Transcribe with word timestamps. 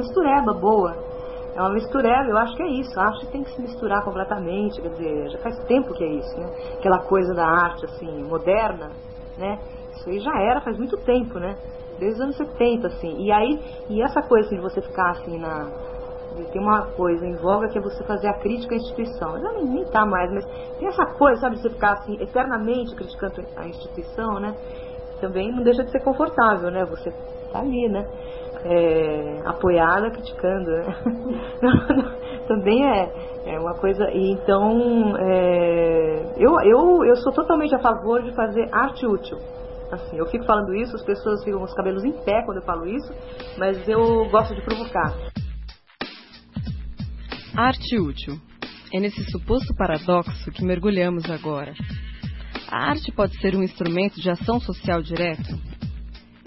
mistureba 0.00 0.52
boa. 0.54 0.96
É 1.54 1.60
uma 1.60 1.70
mistureba, 1.70 2.28
eu 2.28 2.36
acho 2.38 2.54
que 2.56 2.62
é 2.62 2.68
isso. 2.68 2.98
A 2.98 3.06
arte 3.06 3.26
tem 3.26 3.42
que 3.42 3.50
se 3.50 3.60
misturar 3.60 4.04
completamente, 4.04 4.80
quer 4.80 4.88
dizer, 4.90 5.30
já 5.30 5.38
faz 5.38 5.58
tempo 5.64 5.92
que 5.94 6.04
é 6.04 6.12
isso, 6.14 6.38
né? 6.38 6.48
Aquela 6.78 7.00
coisa 7.00 7.34
da 7.34 7.44
arte, 7.44 7.84
assim, 7.84 8.22
moderna, 8.24 8.90
né? 9.36 9.58
Isso 9.92 10.08
aí 10.08 10.20
já 10.20 10.32
era 10.40 10.60
faz 10.60 10.78
muito 10.78 10.96
tempo, 10.98 11.38
né? 11.38 11.56
Desde 11.98 12.16
os 12.16 12.20
anos 12.20 12.36
70, 12.36 12.86
assim. 12.86 13.22
E 13.22 13.32
aí, 13.32 13.60
e 13.88 14.02
essa 14.02 14.22
coisa 14.22 14.46
assim, 14.46 14.56
de 14.56 14.62
você 14.62 14.80
ficar 14.80 15.10
assim 15.10 15.38
na. 15.38 15.68
Tem 16.52 16.62
uma 16.62 16.86
coisa 16.92 17.26
em 17.26 17.34
voga 17.36 17.68
que 17.68 17.76
é 17.76 17.82
você 17.82 18.02
fazer 18.04 18.28
a 18.28 18.38
crítica 18.38 18.74
à 18.74 18.78
instituição. 18.78 19.38
Já 19.38 19.52
nem, 19.52 19.66
nem 19.66 19.84
tá 19.86 20.06
mais, 20.06 20.32
mas 20.32 20.46
tem 20.78 20.88
essa 20.88 21.04
coisa, 21.04 21.40
sabe, 21.40 21.56
de 21.56 21.62
você 21.62 21.70
ficar 21.70 21.94
assim, 21.94 22.16
eternamente 22.22 22.94
criticando 22.94 23.44
a 23.56 23.66
instituição, 23.66 24.40
né? 24.40 24.54
Também 25.20 25.52
não 25.52 25.62
deixa 25.62 25.82
de 25.84 25.90
ser 25.90 26.02
confortável, 26.02 26.70
né? 26.70 26.84
Você 26.86 27.10
tá 27.52 27.58
ali, 27.58 27.88
né? 27.88 28.06
É, 28.64 29.40
apoiada 29.46 30.10
criticando, 30.10 30.70
né? 30.70 30.84
Também 32.46 32.84
é, 32.84 33.12
é 33.46 33.58
uma 33.58 33.74
coisa. 33.74 34.10
E 34.10 34.32
então, 34.32 35.16
é, 35.16 36.34
eu, 36.36 36.60
eu, 36.60 37.04
eu 37.04 37.16
sou 37.16 37.32
totalmente 37.32 37.74
a 37.74 37.78
favor 37.78 38.22
de 38.22 38.34
fazer 38.34 38.68
arte 38.72 39.06
útil. 39.06 39.38
Assim, 39.90 40.16
eu 40.18 40.26
fico 40.26 40.44
falando 40.44 40.74
isso, 40.74 40.94
as 40.94 41.02
pessoas 41.02 41.42
ficam 41.42 41.58
com 41.58 41.64
os 41.64 41.74
cabelos 41.74 42.04
em 42.04 42.12
pé 42.12 42.42
quando 42.44 42.58
eu 42.58 42.64
falo 42.64 42.86
isso, 42.86 43.12
mas 43.58 43.88
eu 43.88 44.28
gosto 44.30 44.54
de 44.54 44.62
provocar. 44.62 45.12
Arte 47.56 47.98
útil. 47.98 48.34
É 48.92 49.00
nesse 49.00 49.22
suposto 49.30 49.74
paradoxo 49.76 50.50
que 50.50 50.64
mergulhamos 50.64 51.28
agora. 51.30 51.72
A 52.70 52.90
arte 52.90 53.12
pode 53.12 53.36
ser 53.40 53.54
um 53.56 53.62
instrumento 53.62 54.20
de 54.20 54.30
ação 54.30 54.60
social 54.60 55.02
direto? 55.02 55.69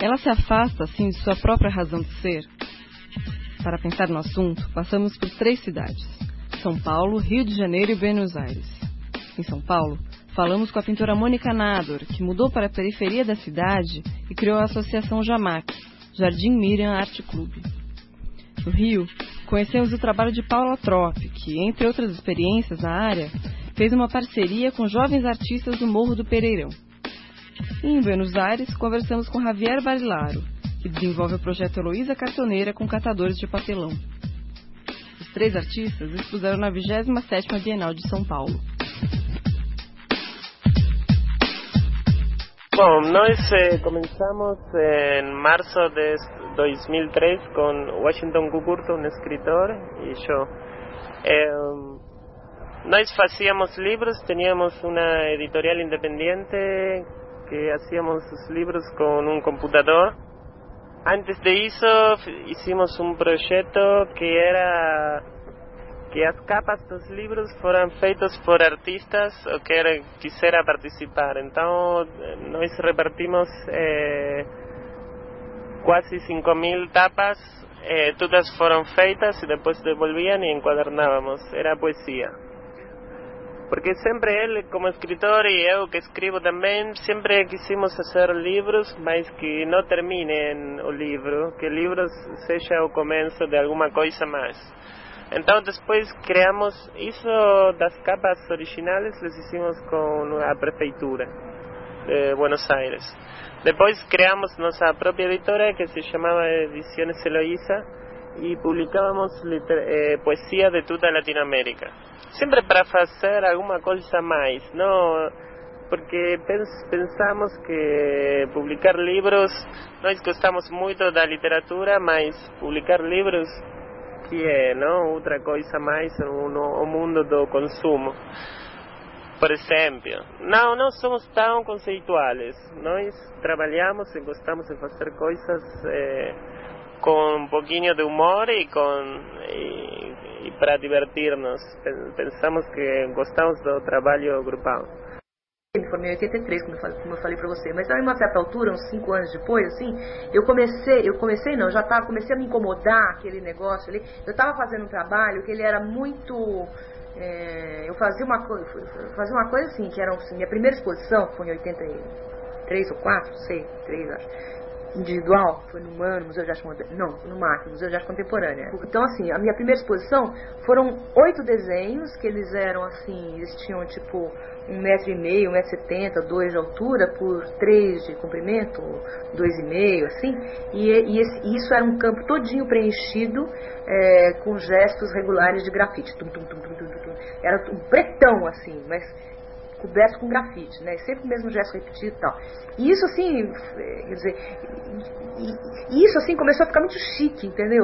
Ela 0.04 0.18
se 0.18 0.28
afasta, 0.28 0.84
assim, 0.84 1.08
de 1.08 1.18
sua 1.20 1.34
própria 1.34 1.72
razão 1.72 2.02
de 2.02 2.14
ser? 2.16 2.44
Para 3.64 3.78
pensar 3.78 4.10
no 4.10 4.18
assunto, 4.18 4.70
passamos 4.74 5.18
por 5.18 5.30
três 5.30 5.62
cidades: 5.62 6.06
São 6.62 6.78
Paulo, 6.78 7.20
Rio 7.20 7.46
de 7.46 7.56
Janeiro 7.56 7.94
e 7.94 7.96
Buenos 7.96 8.36
Aires. 8.36 8.68
Em 9.40 9.44
São 9.44 9.62
Paulo, 9.62 9.98
falamos 10.36 10.72
com 10.72 10.80
a 10.80 10.84
pintora 10.84 11.16
Mônica 11.16 11.54
Nador, 11.54 12.00
que 12.00 12.22
mudou 12.22 12.52
para 12.52 12.66
a 12.66 12.70
periferia 12.70 13.24
da 13.24 13.36
cidade 13.36 14.04
e 14.30 14.36
criou 14.36 14.58
a 14.58 14.66
Associação 14.66 15.24
Jamac, 15.24 15.74
Jardim 16.14 16.52
Miriam 16.52 16.92
Arte 16.92 17.24
Clube. 17.24 17.62
No 18.66 18.74
Rio, 18.74 19.08
conhecemos 19.46 19.94
o 19.94 19.98
trabalho 19.98 20.34
de 20.34 20.46
Paula 20.46 20.76
Trop, 20.76 21.18
que, 21.18 21.66
entre 21.66 21.88
outras 21.88 22.12
experiências 22.12 22.82
na 22.82 22.92
área, 22.92 23.32
fez 23.74 23.94
uma 23.94 24.10
parceria 24.10 24.70
com 24.70 24.86
jovens 24.86 25.24
artistas 25.24 25.80
do 25.80 25.88
Morro 25.88 26.14
do 26.14 26.26
Pereirão. 26.26 26.68
E 27.84 27.88
em 27.88 28.02
Buenos 28.02 28.36
Aires, 28.36 28.76
conversamos 28.78 29.28
com 29.30 29.42
Javier 29.42 29.82
Barilaro, 29.84 30.42
que 30.82 30.90
desenvolve 30.90 31.36
o 31.36 31.40
projeto 31.40 31.80
Heloísa 31.80 32.16
Cartoneira 32.16 32.74
com 32.74 32.88
catadores 32.88 33.36
de 33.36 33.48
papelão. 33.48 33.90
Os 35.20 35.34
três 35.34 35.56
artistas 35.56 36.12
expuseram 36.14 36.58
na 36.58 36.72
27ª 36.72 37.64
Bienal 37.64 37.94
de 37.94 38.08
São 38.10 38.24
Paulo. 38.24 38.60
Bom, 42.76 43.02
nós 43.02 43.38
eh, 43.52 43.78
começamos 43.84 44.58
em 44.74 45.32
março 45.44 45.80
de 45.90 46.16
2003 46.56 47.48
com 47.54 48.02
Washington 48.02 48.50
Cucurto, 48.50 48.94
um 48.94 49.06
escritor, 49.06 49.70
e 50.02 50.32
eu. 50.32 50.48
Eh, 51.24 51.74
nós 52.86 53.16
fazíamos 53.16 53.78
livros, 53.78 54.18
tínhamos 54.26 54.74
uma 54.84 55.30
editorial 55.36 55.80
independente 55.80 56.58
que 57.48 57.72
hacíamos 57.72 58.24
os 58.32 58.50
livros 58.50 58.84
com 58.98 59.20
um 59.22 59.42
computador. 59.42 60.16
Antes 61.06 61.40
de 61.42 61.52
isso, 61.68 61.86
hicimos 62.48 62.98
um 63.00 63.16
projeto 63.16 64.08
que 64.16 64.38
era 64.38 65.22
que 66.14 66.24
as 66.24 66.40
capas 66.46 66.80
dos 66.88 67.10
livros 67.10 67.52
foram 67.60 67.90
feitas 68.00 68.38
por 68.46 68.62
artistas 68.62 69.34
ou 69.48 69.60
que 69.60 70.04
quisera 70.22 70.64
participar. 70.64 71.38
Então, 71.38 72.06
nós 72.52 72.72
repartimos 72.80 73.50
eh, 73.68 74.46
quase 75.84 76.20
5 76.20 76.56
mil 76.56 76.88
tapas, 76.90 77.40
eh, 77.82 78.14
todas 78.20 78.48
foram 78.58 78.86
feitas 78.86 79.42
e 79.42 79.48
depois 79.48 79.82
devolvían 79.82 80.40
e 80.46 80.54
enquadernávamos. 80.54 81.42
Era 81.52 81.76
poesia. 81.76 82.43
Porque 83.70 83.96
sempre 83.96 84.32
ele, 84.32 84.64
como 84.64 84.88
escritor, 84.88 85.46
e 85.46 85.66
eu 85.72 85.88
que 85.88 85.98
escrevo 85.98 86.40
também, 86.40 86.94
sempre 87.06 87.46
quisimos 87.46 87.96
fazer 87.96 88.30
livros, 88.36 88.96
mas 89.00 89.30
que 89.32 89.66
não 89.66 89.84
terminem 89.88 90.80
o 90.82 90.92
livro, 90.92 91.54
que 91.58 91.66
o 91.66 91.70
livro 91.70 92.08
seja 92.46 92.84
o 92.84 92.90
começo 92.90 93.48
de 93.48 93.58
alguma 93.58 93.90
coisa 93.92 94.26
mais. 94.26 94.58
Então 95.32 95.64
depois 95.64 96.12
criamos 96.22 96.76
isso 96.96 97.28
das 97.80 97.98
capas 98.04 98.38
originais, 98.52 99.20
les 99.22 99.36
hicimos 99.40 99.80
com 99.90 100.38
a 100.38 100.56
prefeitura 100.56 101.26
de 102.06 102.36
Buenos 102.36 102.70
Aires. 102.70 103.04
Depois 103.64 104.04
criamos 104.10 104.56
nossa 104.58 104.94
própria 104.94 105.26
editora 105.26 105.74
que 105.74 105.88
se 105.88 106.02
chamava 106.04 106.46
Ediciones 106.48 107.26
Eloísa 107.26 108.03
e 108.42 108.56
publicávamos 108.58 109.32
eh, 109.70 110.18
poesia 110.24 110.72
de 110.72 110.84
toda 110.84 111.12
Latinoamérica. 111.12 111.92
Sempre 112.40 112.64
para 112.64 112.84
fazer 112.86 113.46
alguma 113.46 113.80
coisa 113.80 114.22
mais, 114.22 114.64
não 114.74 115.32
porque 115.90 116.40
pensamos 116.90 117.56
que 117.68 118.48
publicar 118.52 118.96
livros, 118.96 119.52
nós 120.02 120.20
gostamos 120.22 120.68
muito 120.72 121.12
da 121.12 121.24
literatura, 121.24 122.00
mas 122.00 122.36
publicar 122.60 123.00
livros 123.00 123.48
que 124.28 124.44
é 124.44 124.74
não 124.74 125.14
outra 125.14 125.40
coisa 125.42 125.78
mais 125.80 126.12
no, 126.18 126.50
no 126.50 126.86
mundo 126.88 127.24
do 127.24 127.46
consumo. 127.46 128.12
Por 129.40 129.52
exemplo, 129.52 130.24
não, 130.40 130.76
não 130.76 130.90
somos 130.90 131.28
tão 131.28 131.64
conceituais. 131.64 132.56
Nós 132.82 133.14
trabalhamos 133.42 134.16
e 134.16 134.22
gostamos 134.22 134.68
de 134.68 134.76
fazer 134.78 135.12
coisas 135.16 135.86
eh, 135.86 136.34
com 137.04 137.36
um 137.36 137.48
pouquinho 137.50 137.94
de 137.94 138.02
humor 138.02 138.48
e 138.50 138.66
com 138.68 139.20
e, 139.50 140.48
e 140.48 140.52
para 140.58 140.78
divertir-nos. 140.78 141.62
Pensamos 142.16 142.66
que 142.70 143.08
gostamos 143.14 143.62
do 143.62 143.82
trabalho 143.82 144.42
grupal. 144.44 144.88
Me 145.76 145.90
formei 145.90 146.12
em 146.12 146.14
83, 146.14 146.62
como 146.62 146.76
eu 146.76 146.82
falei, 146.82 147.02
como 147.02 147.16
eu 147.16 147.22
falei 147.22 147.36
para 147.36 147.48
você, 147.48 147.74
mas 147.74 147.90
a 147.90 147.96
uma 147.96 148.16
certa 148.16 148.38
altura, 148.38 148.72
uns 148.72 148.90
5 148.92 149.12
anos 149.12 149.32
depois, 149.34 149.66
assim, 149.74 149.98
eu 150.32 150.46
comecei, 150.46 151.10
eu 151.10 151.18
comecei 151.18 151.58
não, 151.58 151.72
já 151.72 151.82
tava, 151.82 152.06
comecei 152.06 152.36
a 152.36 152.38
me 152.38 152.46
incomodar 152.46 153.16
aquele 153.16 153.42
negócio 153.42 153.90
ali. 153.90 154.00
Eu 154.26 154.32
estava 154.32 154.56
fazendo 154.56 154.86
um 154.86 154.88
trabalho 154.88 155.44
que 155.44 155.52
ele 155.52 155.64
era 155.64 155.80
muito 155.80 156.68
é, 157.18 157.90
eu 157.90 157.96
fazia 157.96 158.24
uma 158.24 158.46
coisa, 158.48 158.66
fazia 159.16 159.36
uma 159.36 159.50
coisa 159.50 159.68
assim, 159.70 159.90
que 159.90 160.00
era 160.00 160.14
assim, 160.14 160.36
minha 160.36 160.48
primeira 160.48 160.78
exposição, 160.78 161.28
foi 161.36 161.48
em 161.48 161.52
83 161.52 162.92
ou 162.92 162.98
4, 162.98 163.38
sei, 163.40 163.66
3 163.86 164.12
acho 164.12 164.54
individual, 164.96 165.64
foi 165.72 165.82
no 165.82 165.92
MAN, 165.98 166.22
Museu 166.26 166.44
de 166.44 166.52
Arte 166.52 166.66
Moderna, 166.66 166.96
não, 166.96 167.18
no 167.28 167.40
MAC, 167.40 167.70
Museu 167.70 167.90
de 167.90 167.96
Arte 167.96 168.08
Contemporânea. 168.08 168.72
Então, 168.84 169.04
assim, 169.04 169.32
a 169.32 169.40
minha 169.40 169.54
primeira 169.54 169.80
exposição 169.80 170.34
foram 170.66 170.98
oito 171.16 171.44
desenhos, 171.44 172.16
que 172.18 172.28
eles 172.28 172.54
eram, 172.54 172.84
assim, 172.84 173.36
eles 173.36 173.56
tinham, 173.66 173.86
tipo, 173.86 174.32
um 174.70 174.82
metro 174.82 175.12
e 175.12 175.18
meio, 175.18 175.50
um 175.50 175.54
metro 175.54 175.76
e 175.76 175.80
setenta, 175.80 176.22
dois 176.22 176.52
de 176.52 176.58
altura, 176.58 177.14
por 177.18 177.44
três 177.60 178.06
de 178.06 178.16
comprimento, 178.16 178.82
dois 179.36 179.54
e 179.60 179.64
meio, 179.64 180.06
assim, 180.06 180.34
e, 180.74 180.90
e, 180.90 181.20
esse, 181.20 181.56
isso 181.56 181.74
era 181.74 181.84
um 181.84 181.98
campo 181.98 182.26
todinho 182.26 182.66
preenchido 182.68 183.46
é, 183.86 184.34
com 184.44 184.58
gestos 184.58 185.14
regulares 185.14 185.64
de 185.64 185.72
grafite. 185.72 186.16
Tum, 186.18 186.28
tum, 186.28 186.46
tum, 186.46 186.64
era 187.44 187.58
um 187.72 187.78
pretão, 187.90 188.48
assim, 188.48 188.84
mas 188.88 189.04
coberto 189.84 190.18
com 190.18 190.30
grafite, 190.30 190.82
né? 190.82 190.98
Sempre 191.00 191.26
o 191.26 191.28
mesmo 191.28 191.50
gesto 191.50 191.74
repetido 191.74 192.16
e 192.16 192.20
tal. 192.20 192.38
E 192.78 192.90
isso 192.90 193.06
assim, 193.06 193.52
quer 194.08 194.16
dizer, 194.16 194.36
isso 195.90 196.18
assim 196.20 196.36
começou 196.38 196.64
a 196.64 196.68
ficar 196.68 196.80
muito 196.80 196.98
chique, 197.18 197.48
entendeu? 197.48 197.84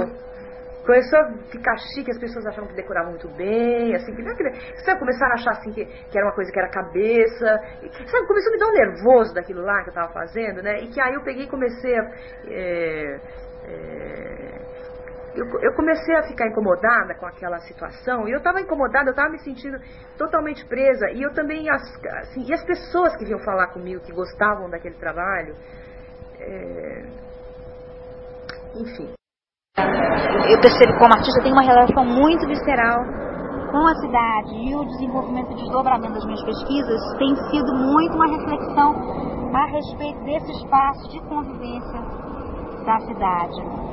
Começou 0.86 1.20
a 1.20 1.34
ficar 1.52 1.78
chique, 1.78 2.10
as 2.10 2.18
pessoas 2.18 2.46
achavam 2.48 2.70
que 2.70 2.76
decoravam 2.76 3.12
muito 3.12 3.28
bem, 3.36 3.94
assim, 3.94 4.16
que, 4.16 4.24
sabe, 4.84 5.00
começaram 5.00 5.34
a 5.34 5.36
achar 5.36 5.52
assim 5.52 5.72
que, 5.72 5.86
que 5.86 6.18
era 6.18 6.26
uma 6.26 6.34
coisa 6.34 6.52
que 6.52 6.58
era 6.58 6.70
cabeça, 6.70 7.60
sabe, 8.08 8.28
começou 8.28 8.50
a 8.50 8.54
me 8.54 8.60
dar 8.60 8.68
um 8.68 8.74
nervoso 8.74 9.34
daquilo 9.34 9.62
lá 9.62 9.84
que 9.84 9.90
eu 9.90 9.92
estava 9.92 10.12
fazendo, 10.14 10.64
né? 10.64 10.80
E 10.80 10.88
que 10.88 11.02
aí 11.02 11.14
eu 11.14 11.22
peguei 11.22 11.44
e 11.44 11.50
comecei 11.50 11.96
a. 11.96 12.12
É, 12.48 13.20
é, 13.66 14.89
eu, 15.40 15.46
eu, 15.62 15.74
comecei 15.74 16.16
a 16.16 16.24
ficar 16.24 16.48
incomodada 16.48 17.16
com 17.16 17.26
aquela 17.26 17.60
situação, 17.60 18.28
e 18.28 18.32
eu 18.32 18.40
estava 18.40 18.60
incomodada, 18.60 19.10
eu 19.10 19.12
estava 19.12 19.30
me 19.30 19.40
sentindo 19.40 19.80
totalmente 20.18 20.66
presa, 20.66 21.12
e 21.12 21.22
eu 21.24 21.34
também, 21.34 21.70
as, 21.70 21.82
assim, 22.22 22.46
e 22.46 22.54
as 22.54 22.64
pessoas 22.66 23.16
que 23.16 23.24
vinham 23.24 23.40
falar 23.40 23.68
comigo, 23.68 24.02
que 24.02 24.12
gostavam 24.12 24.70
daquele 24.70 24.96
trabalho, 24.96 25.56
é, 26.40 27.06
enfim. 28.76 29.14
Eu 29.78 30.60
percebo 30.60 30.94
que 30.94 31.00
como 31.00 31.14
artista 31.14 31.42
tem 31.42 31.54
uma 31.54 31.64
relação 31.64 32.04
muito 32.04 32.46
visceral 32.48 33.00
com 33.72 33.88
a 33.88 33.96
cidade 33.96 34.56
e 34.56 34.76
o 34.76 34.84
desenvolvimento 34.84 35.52
e 35.52 35.56
desdobramento 35.56 36.14
das 36.14 36.26
minhas 36.26 36.44
pesquisas 36.44 37.18
tem 37.18 37.36
sido 37.50 37.74
muito 37.76 38.16
uma 38.16 38.28
reflexão 38.28 38.96
a 39.56 39.66
respeito 39.68 40.20
desse 40.26 40.52
espaço 40.52 41.10
de 41.12 41.20
convivência 41.30 42.02
da 42.86 43.00
cidade 43.02 43.90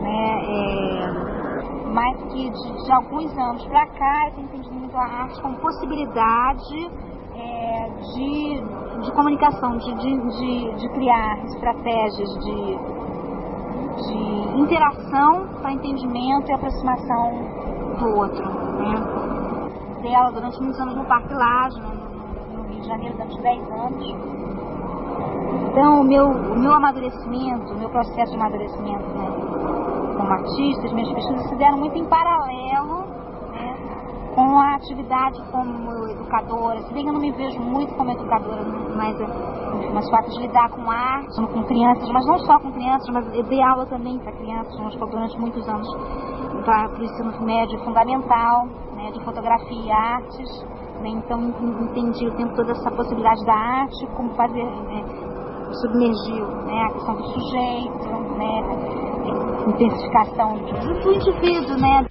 né? 0.00 0.42
É, 0.46 1.90
mas 1.92 2.16
que 2.32 2.50
de, 2.50 2.84
de, 2.84 2.92
alguns 2.92 3.36
anos 3.36 3.66
para 3.66 3.86
cá 3.86 4.26
eu 4.26 4.32
tenho 4.32 4.46
entendido 4.46 4.74
muito 4.74 4.96
a 4.96 5.02
arte 5.02 5.40
como 5.42 5.56
possibilidade 5.56 6.90
é, 7.34 7.88
de, 8.14 8.62
de 9.02 9.12
comunicação, 9.12 9.76
de, 9.76 9.94
de, 9.94 10.74
de, 10.76 10.88
criar 10.90 11.38
estratégias 11.44 12.28
de, 12.44 12.78
de 14.06 14.60
interação 14.60 15.48
para 15.60 15.72
entendimento 15.72 16.48
e 16.48 16.52
aproximação 16.52 17.32
do 17.98 18.18
outro. 18.18 18.48
Né? 18.78 18.94
Dela 20.02 20.30
durante 20.30 20.60
muitos 20.60 20.80
anos 20.80 20.96
no 20.96 21.04
Parque 21.04 21.34
Laje, 21.34 21.80
no, 21.80 22.56
no 22.56 22.68
Rio 22.68 22.80
de 22.80 22.88
Janeiro, 22.88 23.14
durante 23.16 23.42
10 23.42 23.70
anos 23.70 24.40
então, 25.70 26.00
o 26.00 26.04
meu, 26.04 26.26
o 26.26 26.58
meu 26.58 26.72
amadurecimento, 26.72 27.72
o 27.72 27.78
meu 27.78 27.88
processo 27.90 28.32
de 28.32 28.36
amadurecimento 28.36 29.06
né, 29.10 29.30
como 30.16 30.32
artista, 30.32 30.86
as 30.86 30.92
minhas 30.92 31.12
pesquisas 31.12 31.48
se 31.48 31.56
deram 31.56 31.78
muito 31.78 31.96
em 31.96 32.04
paralelo 32.04 33.04
né, 33.52 33.76
com 34.34 34.58
a 34.58 34.74
atividade 34.74 35.42
como 35.50 36.08
educadora. 36.08 36.82
Se 36.82 36.94
bem 36.94 37.04
que 37.04 37.08
eu 37.08 37.14
não 37.14 37.20
me 37.20 37.32
vejo 37.32 37.60
muito 37.60 37.94
como 37.94 38.10
educadora, 38.10 38.64
mas, 38.96 39.20
enfim, 39.20 39.92
mas 39.92 40.06
o 40.06 40.10
fato 40.10 40.30
de 40.30 40.40
lidar 40.40 40.70
com 40.70 40.90
arte, 40.90 41.46
com 41.52 41.62
crianças, 41.64 42.08
mas 42.10 42.26
não 42.26 42.38
só 42.38 42.58
com 42.58 42.72
crianças, 42.72 43.08
mas 43.12 43.34
eu 43.34 43.42
dei 43.44 43.62
aula 43.62 43.86
também 43.86 44.18
para 44.18 44.32
crianças, 44.32 44.78
mas 44.80 44.94
durante 44.96 45.38
muitos 45.38 45.68
anos 45.68 45.88
para 46.64 46.88
o 46.90 47.02
ensino 47.02 47.40
médio 47.42 47.78
fundamental, 47.80 48.66
né, 48.94 49.10
de 49.12 49.24
fotografia 49.24 49.82
e 49.82 49.90
artes. 49.90 50.66
Né, 51.00 51.08
então 51.08 51.40
entendi 51.40 52.26
o 52.26 52.36
tempo 52.36 52.54
toda 52.54 52.72
essa 52.72 52.90
possibilidade 52.90 53.44
da 53.46 53.54
arte, 53.54 54.06
como 54.16 54.34
fazer 54.34 54.64
né, 54.64 55.02
submergiu 55.72 56.46
né, 56.66 56.82
a 56.82 56.92
questão 56.92 57.14
do 57.14 57.24
sujeito, 57.24 58.08
né, 58.36 59.09
intensificação 59.68 60.58
do, 60.58 61.00
do 61.00 61.12
indivíduo, 61.12 61.76
né. 61.78 62.06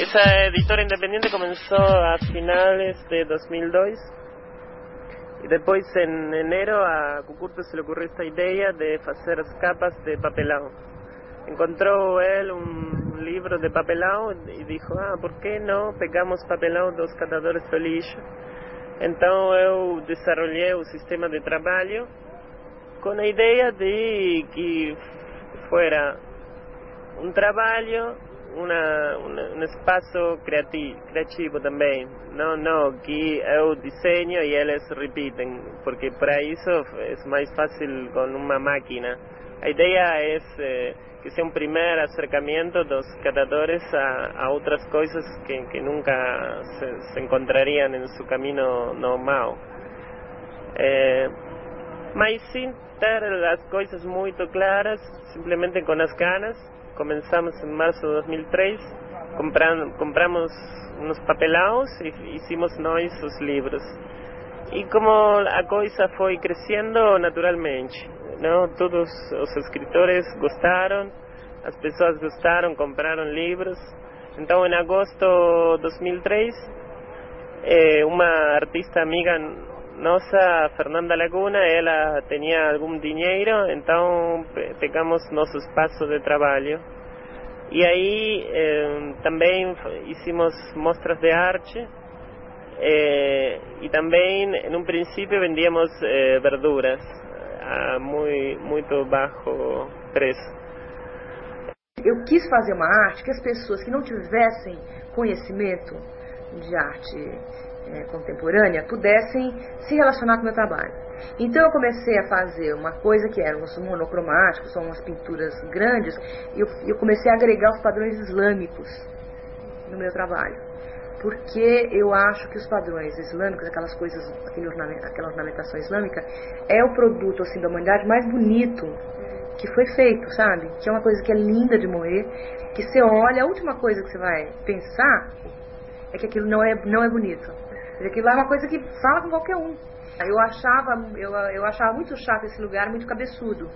Esa 0.00 0.46
editora 0.46 0.82
independiente 0.82 1.30
comenzó 1.30 1.76
a 1.76 2.18
finales 2.18 2.96
de 3.08 3.24
2002 3.24 3.98
y 5.44 5.48
después 5.48 5.84
en 5.96 6.34
enero 6.34 6.84
a 6.84 7.22
Cucurto 7.26 7.62
se 7.62 7.76
le 7.76 7.82
ocurrió 7.82 8.06
esta 8.06 8.24
idea 8.24 8.72
de 8.72 8.96
hacer 8.96 9.42
capas 9.60 9.94
de 10.04 10.18
papelado. 10.18 10.70
Encontró 11.46 12.20
él 12.20 12.52
un 12.52 13.24
libro 13.24 13.58
de 13.58 13.70
papelado 13.70 14.32
y 14.32 14.64
dijo, 14.64 14.94
ah, 15.00 15.16
¿por 15.20 15.40
qué 15.40 15.58
no 15.60 15.94
pegamos 15.98 16.44
papelado 16.48 16.92
dos 16.92 17.12
catadores 17.14 17.62
de 17.70 17.78
lixo? 17.80 18.18
Então 19.00 19.52
eu 19.54 20.00
desenvolvi 20.02 20.74
o 20.74 20.84
sistema 20.84 21.28
de 21.28 21.40
trabalho 21.40 22.06
com 23.02 23.10
a 23.10 23.26
ideia 23.26 23.72
de 23.72 24.46
que 24.52 24.96
fuera 25.68 26.16
um 27.18 27.32
trabalho, 27.32 28.16
uma, 28.54 29.18
um 29.56 29.62
espaço 29.64 30.38
criativo, 30.44 31.00
criativo 31.08 31.60
também. 31.60 32.06
Não, 32.32 32.56
não, 32.56 32.92
que 33.00 33.38
eu 33.38 33.74
desenho 33.74 34.40
e 34.42 34.54
eles 34.54 34.88
repetem, 34.90 35.60
porque 35.84 36.10
para 36.12 36.40
isso 36.42 36.70
é 36.70 37.28
mais 37.28 37.52
fácil 37.54 38.08
com 38.12 38.24
uma 38.24 38.58
máquina. 38.58 39.18
A 39.60 39.68
ideia 39.68 40.18
é 40.18 40.38
eh, 40.58 40.94
que 41.22 41.30
sea 41.30 41.44
un 41.44 41.52
primer 41.52 42.00
acercamiento 42.00 42.82
de 42.84 42.96
los 42.96 43.06
catadores 43.22 43.82
a, 43.94 44.44
a 44.44 44.50
otras 44.50 44.84
cosas 44.86 45.24
que, 45.46 45.66
que 45.70 45.80
nunca 45.80 46.62
se, 46.78 47.14
se, 47.14 47.20
encontrarían 47.20 47.94
en 47.94 48.08
su 48.08 48.26
camino 48.26 48.92
normal. 48.94 49.54
Eh, 50.74 51.28
mas 52.14 52.40
sin 52.52 52.74
tener 53.00 53.32
las 53.32 53.62
cosas 53.64 54.04
muy 54.04 54.32
claras, 54.52 55.00
simplemente 55.32 55.82
con 55.84 55.98
las 55.98 56.14
ganas, 56.16 56.56
comenzamos 56.96 57.54
en 57.62 57.72
marzo 57.74 58.06
de 58.06 58.14
2003, 58.14 58.80
compran, 59.36 59.92
compramos 59.98 60.52
unos 61.00 61.18
papelados 61.20 61.88
y 62.00 62.36
hicimos 62.36 62.78
nós 62.78 63.12
os 63.22 63.40
libros. 63.40 63.82
Y 64.72 64.84
como 64.84 65.40
la 65.40 65.66
cosa 65.66 66.08
fue 66.16 66.38
creciendo 66.38 67.18
naturalmente, 67.18 68.08
não? 68.40 68.68
Todos 68.76 69.10
os 69.32 69.56
escritores 69.56 70.24
gostaram, 70.40 71.10
as 71.64 71.76
pessoas 71.76 72.18
gostaram, 72.18 72.74
compraram 72.74 73.24
livros. 73.24 73.78
Então, 74.38 74.66
em 74.66 74.74
agosto 74.74 75.76
de 75.76 75.82
2003, 75.82 76.54
eh, 77.64 78.04
uma 78.04 78.24
artista 78.56 79.02
amiga 79.02 79.38
nossa, 80.02 80.68
Fernanda 80.76 81.14
Laguna, 81.14 81.58
ela 81.58 82.20
tinha 82.22 82.72
algum 82.72 82.98
dinheiro, 82.98 83.70
então 83.70 84.44
pegamos 84.80 85.22
nosso 85.30 85.56
espaço 85.58 86.08
de 86.08 86.18
trabalho. 86.24 86.80
E 87.70 87.86
aí 87.86 88.46
eh, 88.52 89.14
também 89.22 89.76
hicimos 90.06 90.52
mostras 90.74 91.20
de 91.20 91.30
arte 91.30 91.88
eh, 92.80 93.60
e 93.80 93.88
também, 93.90 94.52
em 94.66 94.74
um 94.74 94.84
princípio, 94.84 95.38
vendíamos 95.38 95.88
eh, 96.02 96.40
verduras 96.40 97.00
a 97.60 98.00
muy, 98.00 98.56
muito 98.56 99.04
baixo 99.04 99.88
preço. 100.12 100.62
Eu 102.04 102.24
quis 102.24 102.42
fazer 102.50 102.74
uma 102.74 102.88
arte 103.06 103.22
que 103.22 103.30
as 103.30 103.40
pessoas 103.40 103.84
que 103.84 103.90
não 103.92 104.02
tivessem 104.02 104.76
conhecimento 105.14 105.94
de 106.60 106.76
arte 106.76 107.71
é, 107.88 108.04
contemporânea 108.04 108.84
pudessem 108.88 109.52
se 109.80 109.94
relacionar 109.94 110.36
com 110.36 110.42
o 110.42 110.44
meu 110.44 110.54
trabalho. 110.54 110.92
Então 111.38 111.62
eu 111.62 111.70
comecei 111.70 112.18
a 112.18 112.28
fazer 112.28 112.74
uma 112.74 112.92
coisa 112.92 113.28
que 113.28 113.40
eram 113.40 113.62
os 113.62 113.76
monocromáticos, 113.78 114.72
são 114.72 114.82
umas 114.82 115.00
pinturas 115.02 115.54
grandes, 115.70 116.16
e 116.54 116.60
eu, 116.60 116.66
eu 116.86 116.98
comecei 116.98 117.30
a 117.30 117.34
agregar 117.34 117.70
os 117.70 117.82
padrões 117.82 118.18
islâmicos 118.18 118.88
no 119.90 119.98
meu 119.98 120.12
trabalho 120.12 120.72
porque 121.22 121.88
eu 121.92 122.12
acho 122.12 122.48
que 122.50 122.58
os 122.58 122.66
padrões 122.66 123.16
islâmicos, 123.16 123.64
aquelas 123.68 123.94
coisas, 123.94 124.20
aquela 125.04 125.28
ornamentação 125.28 125.78
islâmica, 125.78 126.20
é 126.68 126.84
o 126.84 126.92
produto 126.94 127.42
assim 127.44 127.60
da 127.60 127.68
humanidade 127.68 128.04
mais 128.08 128.26
bonito 128.26 128.84
que 129.56 129.72
foi 129.72 129.86
feito, 129.94 130.28
sabe? 130.34 130.68
Que 130.80 130.88
é 130.88 130.92
uma 130.92 131.00
coisa 131.00 131.22
que 131.22 131.30
é 131.30 131.36
linda 131.36 131.78
de 131.78 131.86
morrer, 131.86 132.26
que 132.74 132.82
você 132.82 133.00
olha, 133.00 133.44
a 133.44 133.46
última 133.46 133.78
coisa 133.78 134.02
que 134.02 134.10
você 134.10 134.18
vai 134.18 134.48
pensar 134.66 135.32
é 136.12 136.18
que 136.18 136.26
aquilo 136.26 136.48
não 136.48 136.62
é, 136.62 136.74
não 136.84 137.04
é 137.04 137.08
bonito. 137.08 137.61
Aquilo 138.00 138.28
é 138.28 138.34
uma 138.34 138.48
coisa 138.48 138.66
que 138.66 138.78
fala 139.00 139.22
com 139.22 139.30
qualquer 139.30 139.56
um. 139.56 139.76
Eu 140.20 140.38
achava, 140.40 140.92
eu, 141.16 141.30
eu 141.54 141.64
achava 141.64 141.92
muito 141.92 142.16
chato 142.16 142.44
esse 142.44 142.60
lugar, 142.60 142.88
muito 142.90 143.06
cabeçudo, 143.06 143.68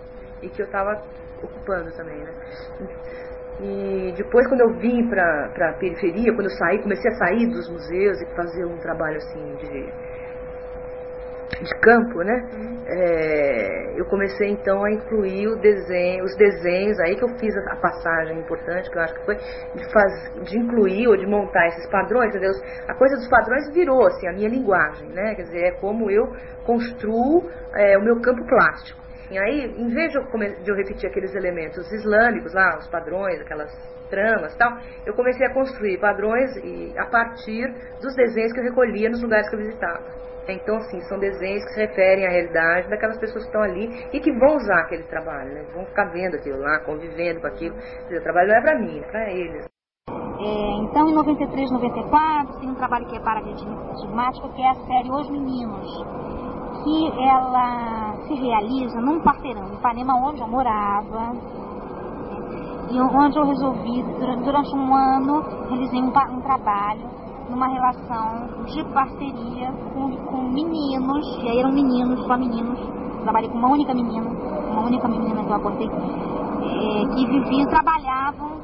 e 0.43 0.49
que 0.49 0.63
eu 0.63 0.67
estava 0.67 1.03
ocupando 1.43 1.91
também, 1.97 2.19
né? 2.19 2.33
E 3.61 4.13
depois, 4.17 4.47
quando 4.49 4.61
eu 4.61 4.79
vim 4.79 5.09
para 5.09 5.71
a 5.71 5.73
periferia, 5.79 6.35
quando 6.35 6.45
eu 6.45 6.57
saí, 6.59 6.83
comecei 6.83 7.11
a 7.11 7.15
sair 7.15 7.47
dos 7.47 7.71
museus 7.71 8.21
e 8.21 8.27
fazer 8.37 8.67
um 8.67 8.77
trabalho 8.79 9.17
assim 9.17 9.55
de, 9.57 9.93
de 11.63 11.81
campo, 11.81 12.23
né? 12.23 12.35
É, 12.89 14.01
eu 14.01 14.05
comecei 14.07 14.51
então 14.51 14.85
a 14.85 14.93
incluir 14.93 15.49
desenho, 15.61 16.25
os 16.25 16.37
desenhos, 16.37 16.99
aí 17.01 17.17
que 17.17 17.25
eu 17.25 17.29
fiz 17.39 17.57
a, 17.57 17.77
passagem 17.77 18.39
importante, 18.39 18.91
que 18.91 18.97
eu 18.97 19.03
acho 19.03 19.15
que 19.15 19.25
foi 19.25 19.35
de, 19.37 19.93
faz, 19.93 20.13
de 20.45 20.59
incluir 20.59 21.09
ou 21.09 21.17
de 21.17 21.27
montar 21.27 21.67
esses 21.69 21.89
padrões, 21.91 22.29
entendeu? 22.29 22.53
A 22.89 22.95
coisa 22.95 23.17
dos 23.17 23.29
padrões 23.29 23.73
virou 23.73 24.07
assim, 24.07 24.29
a 24.29 24.33
minha 24.33 24.49
linguagem, 24.49 25.09
né? 25.09 25.35
Quer 25.35 25.43
dizer, 25.43 25.65
é 25.65 25.71
como 25.73 26.11
eu 26.11 26.27
construo 26.65 27.49
é, 27.75 27.97
o 27.99 28.03
meu 28.03 28.21
campo 28.21 28.45
plástico. 28.47 29.01
E 29.31 29.39
aí, 29.39 29.75
em 29.77 29.89
vez 29.89 30.13
de 30.13 30.19
eu, 30.19 30.25
de 30.63 30.71
eu 30.71 30.77
repetir 30.77 31.09
aqueles 31.09 31.35
elementos 31.35 31.91
islâmicos 31.93 32.55
lá, 32.55 32.79
os 32.79 32.89
padrões, 32.89 33.41
aquelas 33.41 33.73
tramas 34.09 34.55
e 34.55 34.59
tal, 34.59 34.71
eu 35.05 35.15
comecei 35.15 35.47
a 35.47 35.53
construir 35.53 35.99
padrões 35.99 36.55
e, 36.63 36.97
a 36.97 37.07
partir 37.07 37.67
dos 38.01 38.15
desenhos 38.15 38.53
que 38.53 38.61
eu 38.61 38.65
recolhia 38.65 39.09
nos 39.09 39.21
lugares 39.21 39.49
que 39.49 39.57
eu 39.57 39.61
visitava. 39.61 40.27
Então, 40.49 40.77
assim, 40.77 41.01
são 41.03 41.19
desenhos 41.19 41.65
que 41.65 41.75
se 41.75 41.81
referem 41.81 42.27
à 42.27 42.31
realidade 42.31 42.89
daquelas 42.89 43.19
pessoas 43.19 43.43
que 43.43 43.49
estão 43.49 43.63
ali 43.63 43.87
e 44.13 44.21
que 44.21 44.33
vão 44.33 44.57
usar 44.57 44.81
aquele 44.81 45.03
trabalho, 45.05 45.53
né? 45.53 45.63
Vão 45.75 45.85
ficar 45.87 46.05
vendo 46.13 46.37
aquilo 46.37 46.61
lá, 46.61 46.79
convivendo 46.81 47.41
com 47.41 47.47
aquilo. 47.49 47.75
o 47.77 48.23
trabalho 48.23 48.49
não 48.49 48.57
é 48.57 48.61
para 48.61 48.79
mim, 48.79 48.99
é 48.99 49.11
para 49.11 49.31
eles. 49.33 49.67
É, 50.39 50.85
então, 50.85 51.09
em 51.09 51.15
93, 51.15 51.71
94, 51.71 52.61
tem 52.61 52.71
um 52.71 52.75
trabalho 52.75 53.07
que 53.07 53.17
é 53.17 53.21
paradigmático, 53.21 54.53
que 54.55 54.63
é 54.63 54.71
a 54.71 54.75
série 54.75 55.11
Os 55.11 55.31
Meninos 55.31 56.37
que 56.85 57.21
ela 57.21 58.15
se 58.29 58.35
realiza 58.35 59.01
num 59.01 59.21
quarteirão 59.21 59.69
em 59.69 59.75
Ipanema, 59.75 60.15
onde 60.15 60.41
eu 60.41 60.47
morava, 60.47 61.33
e 62.91 63.01
onde 63.01 63.37
eu 63.37 63.45
resolvi, 63.45 64.03
durante 64.45 64.77
um 64.77 64.95
ano, 64.95 65.43
realizei 65.69 66.01
um, 66.01 66.09
um 66.09 66.41
trabalho 66.43 67.26
numa 67.51 67.69
relação 67.69 68.65
de 68.65 68.85
parceria 68.93 69.73
com, 69.95 70.17
com 70.17 70.43
meninos, 70.51 71.43
e 71.43 71.49
aí 71.49 71.61
eram 71.61 71.73
meninos, 71.73 72.25
só 72.27 72.37
meninos, 72.37 72.79
trabalhei 73.23 73.49
com 73.49 73.59
uma 73.59 73.69
única 73.69 73.95
menina, 73.95 74.29
uma 74.71 74.83
única 74.83 75.09
menina 75.09 75.43
que 75.45 75.51
eu 75.51 75.57
aportei, 75.57 75.87
é, 75.87 77.15
que 77.15 77.27
viviam, 77.27 77.67
trabalhavam 77.69 78.57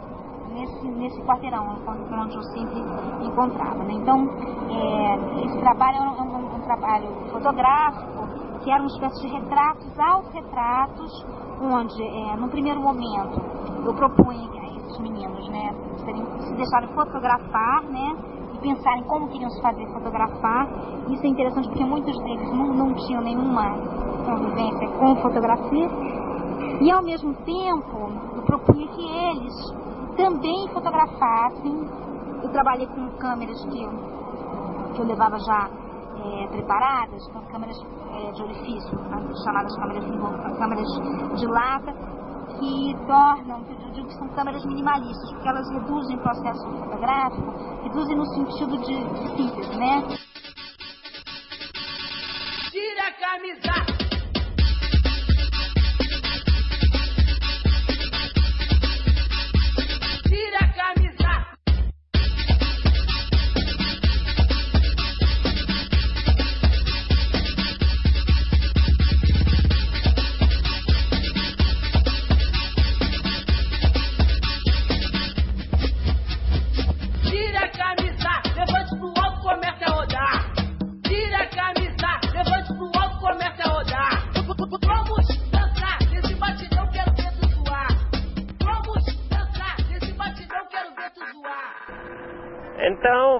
nesse, 0.52 0.86
nesse 0.88 1.20
quarteirão, 1.22 1.76
onde 1.86 2.36
eu 2.36 2.42
sempre 2.42 2.80
encontrava. 3.26 3.82
Né? 3.84 3.94
Então, 3.94 4.28
é, 4.70 5.44
esse 5.44 5.58
trabalho 5.60 5.96
é 5.96 6.00
um, 6.00 6.22
um, 6.22 6.56
um, 6.56 6.60
trabalho 6.60 7.08
fotográfico, 7.30 8.28
que 8.62 8.70
eram 8.70 8.84
uma 8.84 8.90
espécie 8.90 9.20
de 9.22 9.28
retratos, 9.28 9.98
autorretratos, 9.98 11.26
onde, 11.60 12.02
é, 12.02 12.36
no 12.36 12.48
primeiro 12.48 12.80
momento, 12.80 13.40
eu 13.84 13.94
propunha 13.94 14.48
a 14.60 14.76
esses 14.76 14.98
meninos, 14.98 15.48
né, 15.48 15.74
se 15.98 16.54
deixarem 16.54 16.88
fotografar, 16.94 17.82
né, 17.84 18.16
e 18.54 18.58
pensarem 18.58 19.02
como 19.04 19.28
queriam 19.28 19.50
se 19.50 19.60
fazer 19.60 19.86
fotografar. 19.92 20.68
Isso 21.08 21.24
é 21.24 21.28
interessante 21.28 21.68
porque 21.68 21.84
muitos 21.84 22.16
deles 22.18 22.50
não, 22.52 22.74
não 22.74 22.94
tinham 22.94 23.22
nenhuma 23.22 23.76
convivência 24.24 24.88
com 24.98 25.16
fotografia. 25.16 25.88
E, 26.80 26.90
ao 26.90 27.02
mesmo 27.02 27.34
tempo, 27.34 28.10
eu 28.36 28.42
propunha 28.42 28.88
que 28.88 29.08
eles 29.08 29.54
também 30.16 30.68
fotografassem. 30.68 31.88
Eu 32.42 32.50
trabalhei 32.50 32.86
com 32.86 33.08
câmeras 33.18 33.64
que 33.64 33.82
eu, 33.82 33.90
que 34.94 35.00
eu 35.00 35.06
levava 35.06 35.38
já 35.38 35.70
é, 36.24 36.46
preparadas, 36.48 37.26
com 37.28 37.40
câmeras 37.52 37.76
é, 38.14 38.32
de 38.32 38.42
orifício, 38.42 38.98
chamadas 39.44 39.76
câmeras, 39.76 40.04
câmeras 40.58 40.88
de 41.38 41.46
lata, 41.46 41.94
que 42.62 42.94
tornam, 43.06 43.64
eu 43.68 43.92
digo 43.92 44.06
que 44.06 44.14
são 44.14 44.28
câmeras 44.28 44.64
minimalistas, 44.64 45.30
porque 45.32 45.48
elas 45.48 45.68
reduzem 45.70 46.16
o 46.16 46.20
processo 46.20 46.62
fotográfico, 46.62 47.50
reduzem 47.82 48.16
no 48.16 48.26
sentido 48.26 48.78
de, 48.78 48.94
de 49.36 49.76
né? 49.76 50.02
Tira 52.70 53.08
a 53.08 53.12
camisa! 53.12 53.91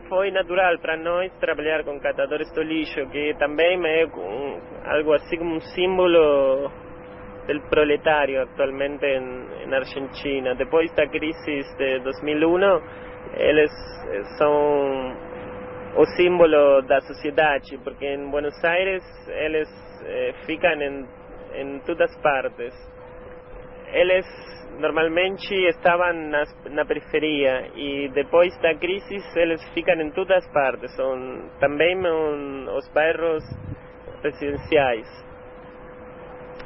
Foi 0.08 0.30
natural 0.30 0.78
para 0.78 0.96
nós 0.96 1.32
trabalhar 1.38 1.84
com 1.84 1.98
catadores 2.00 2.50
do 2.52 2.62
lixo, 2.62 3.06
que 3.10 3.34
também 3.38 3.80
é 3.86 4.06
um, 4.06 4.60
algo 4.84 5.12
assim 5.14 5.38
como 5.38 5.56
um 5.56 5.60
símbolo 5.60 6.70
do 7.46 7.60
proletário 7.70 8.42
atualmente 8.42 9.04
em, 9.04 9.74
Argentina. 9.74 10.54
Depois 10.54 10.92
da 10.94 11.06
crise 11.06 11.62
de 11.78 12.00
2001, 12.00 12.60
eles 13.36 13.70
são 14.36 15.16
o 15.96 16.04
símbolo 16.16 16.82
da 16.82 17.00
sociedade, 17.00 17.78
porque 17.84 18.06
em 18.06 18.30
Buenos 18.30 18.62
Aires 18.64 19.04
eles 19.28 19.68
eh, 20.04 20.34
ficam 20.44 20.72
em, 20.80 21.06
em 21.54 21.78
todas 21.80 22.14
partes. 22.20 22.91
Eles 23.92 24.26
normalmente 24.78 25.54
estavam 25.68 26.12
na, 26.12 26.44
na 26.70 26.84
periferia 26.84 27.70
e 27.74 28.08
depois 28.14 28.56
da 28.60 28.74
crise 28.74 29.16
eles 29.36 29.62
ficam 29.74 29.94
em 30.00 30.10
todas 30.10 30.44
as 30.44 30.52
partes, 30.52 30.94
são 30.96 31.50
também 31.60 31.96
um, 31.96 32.74
os 32.74 32.88
bairros 32.92 33.44
residenciais. 34.22 35.06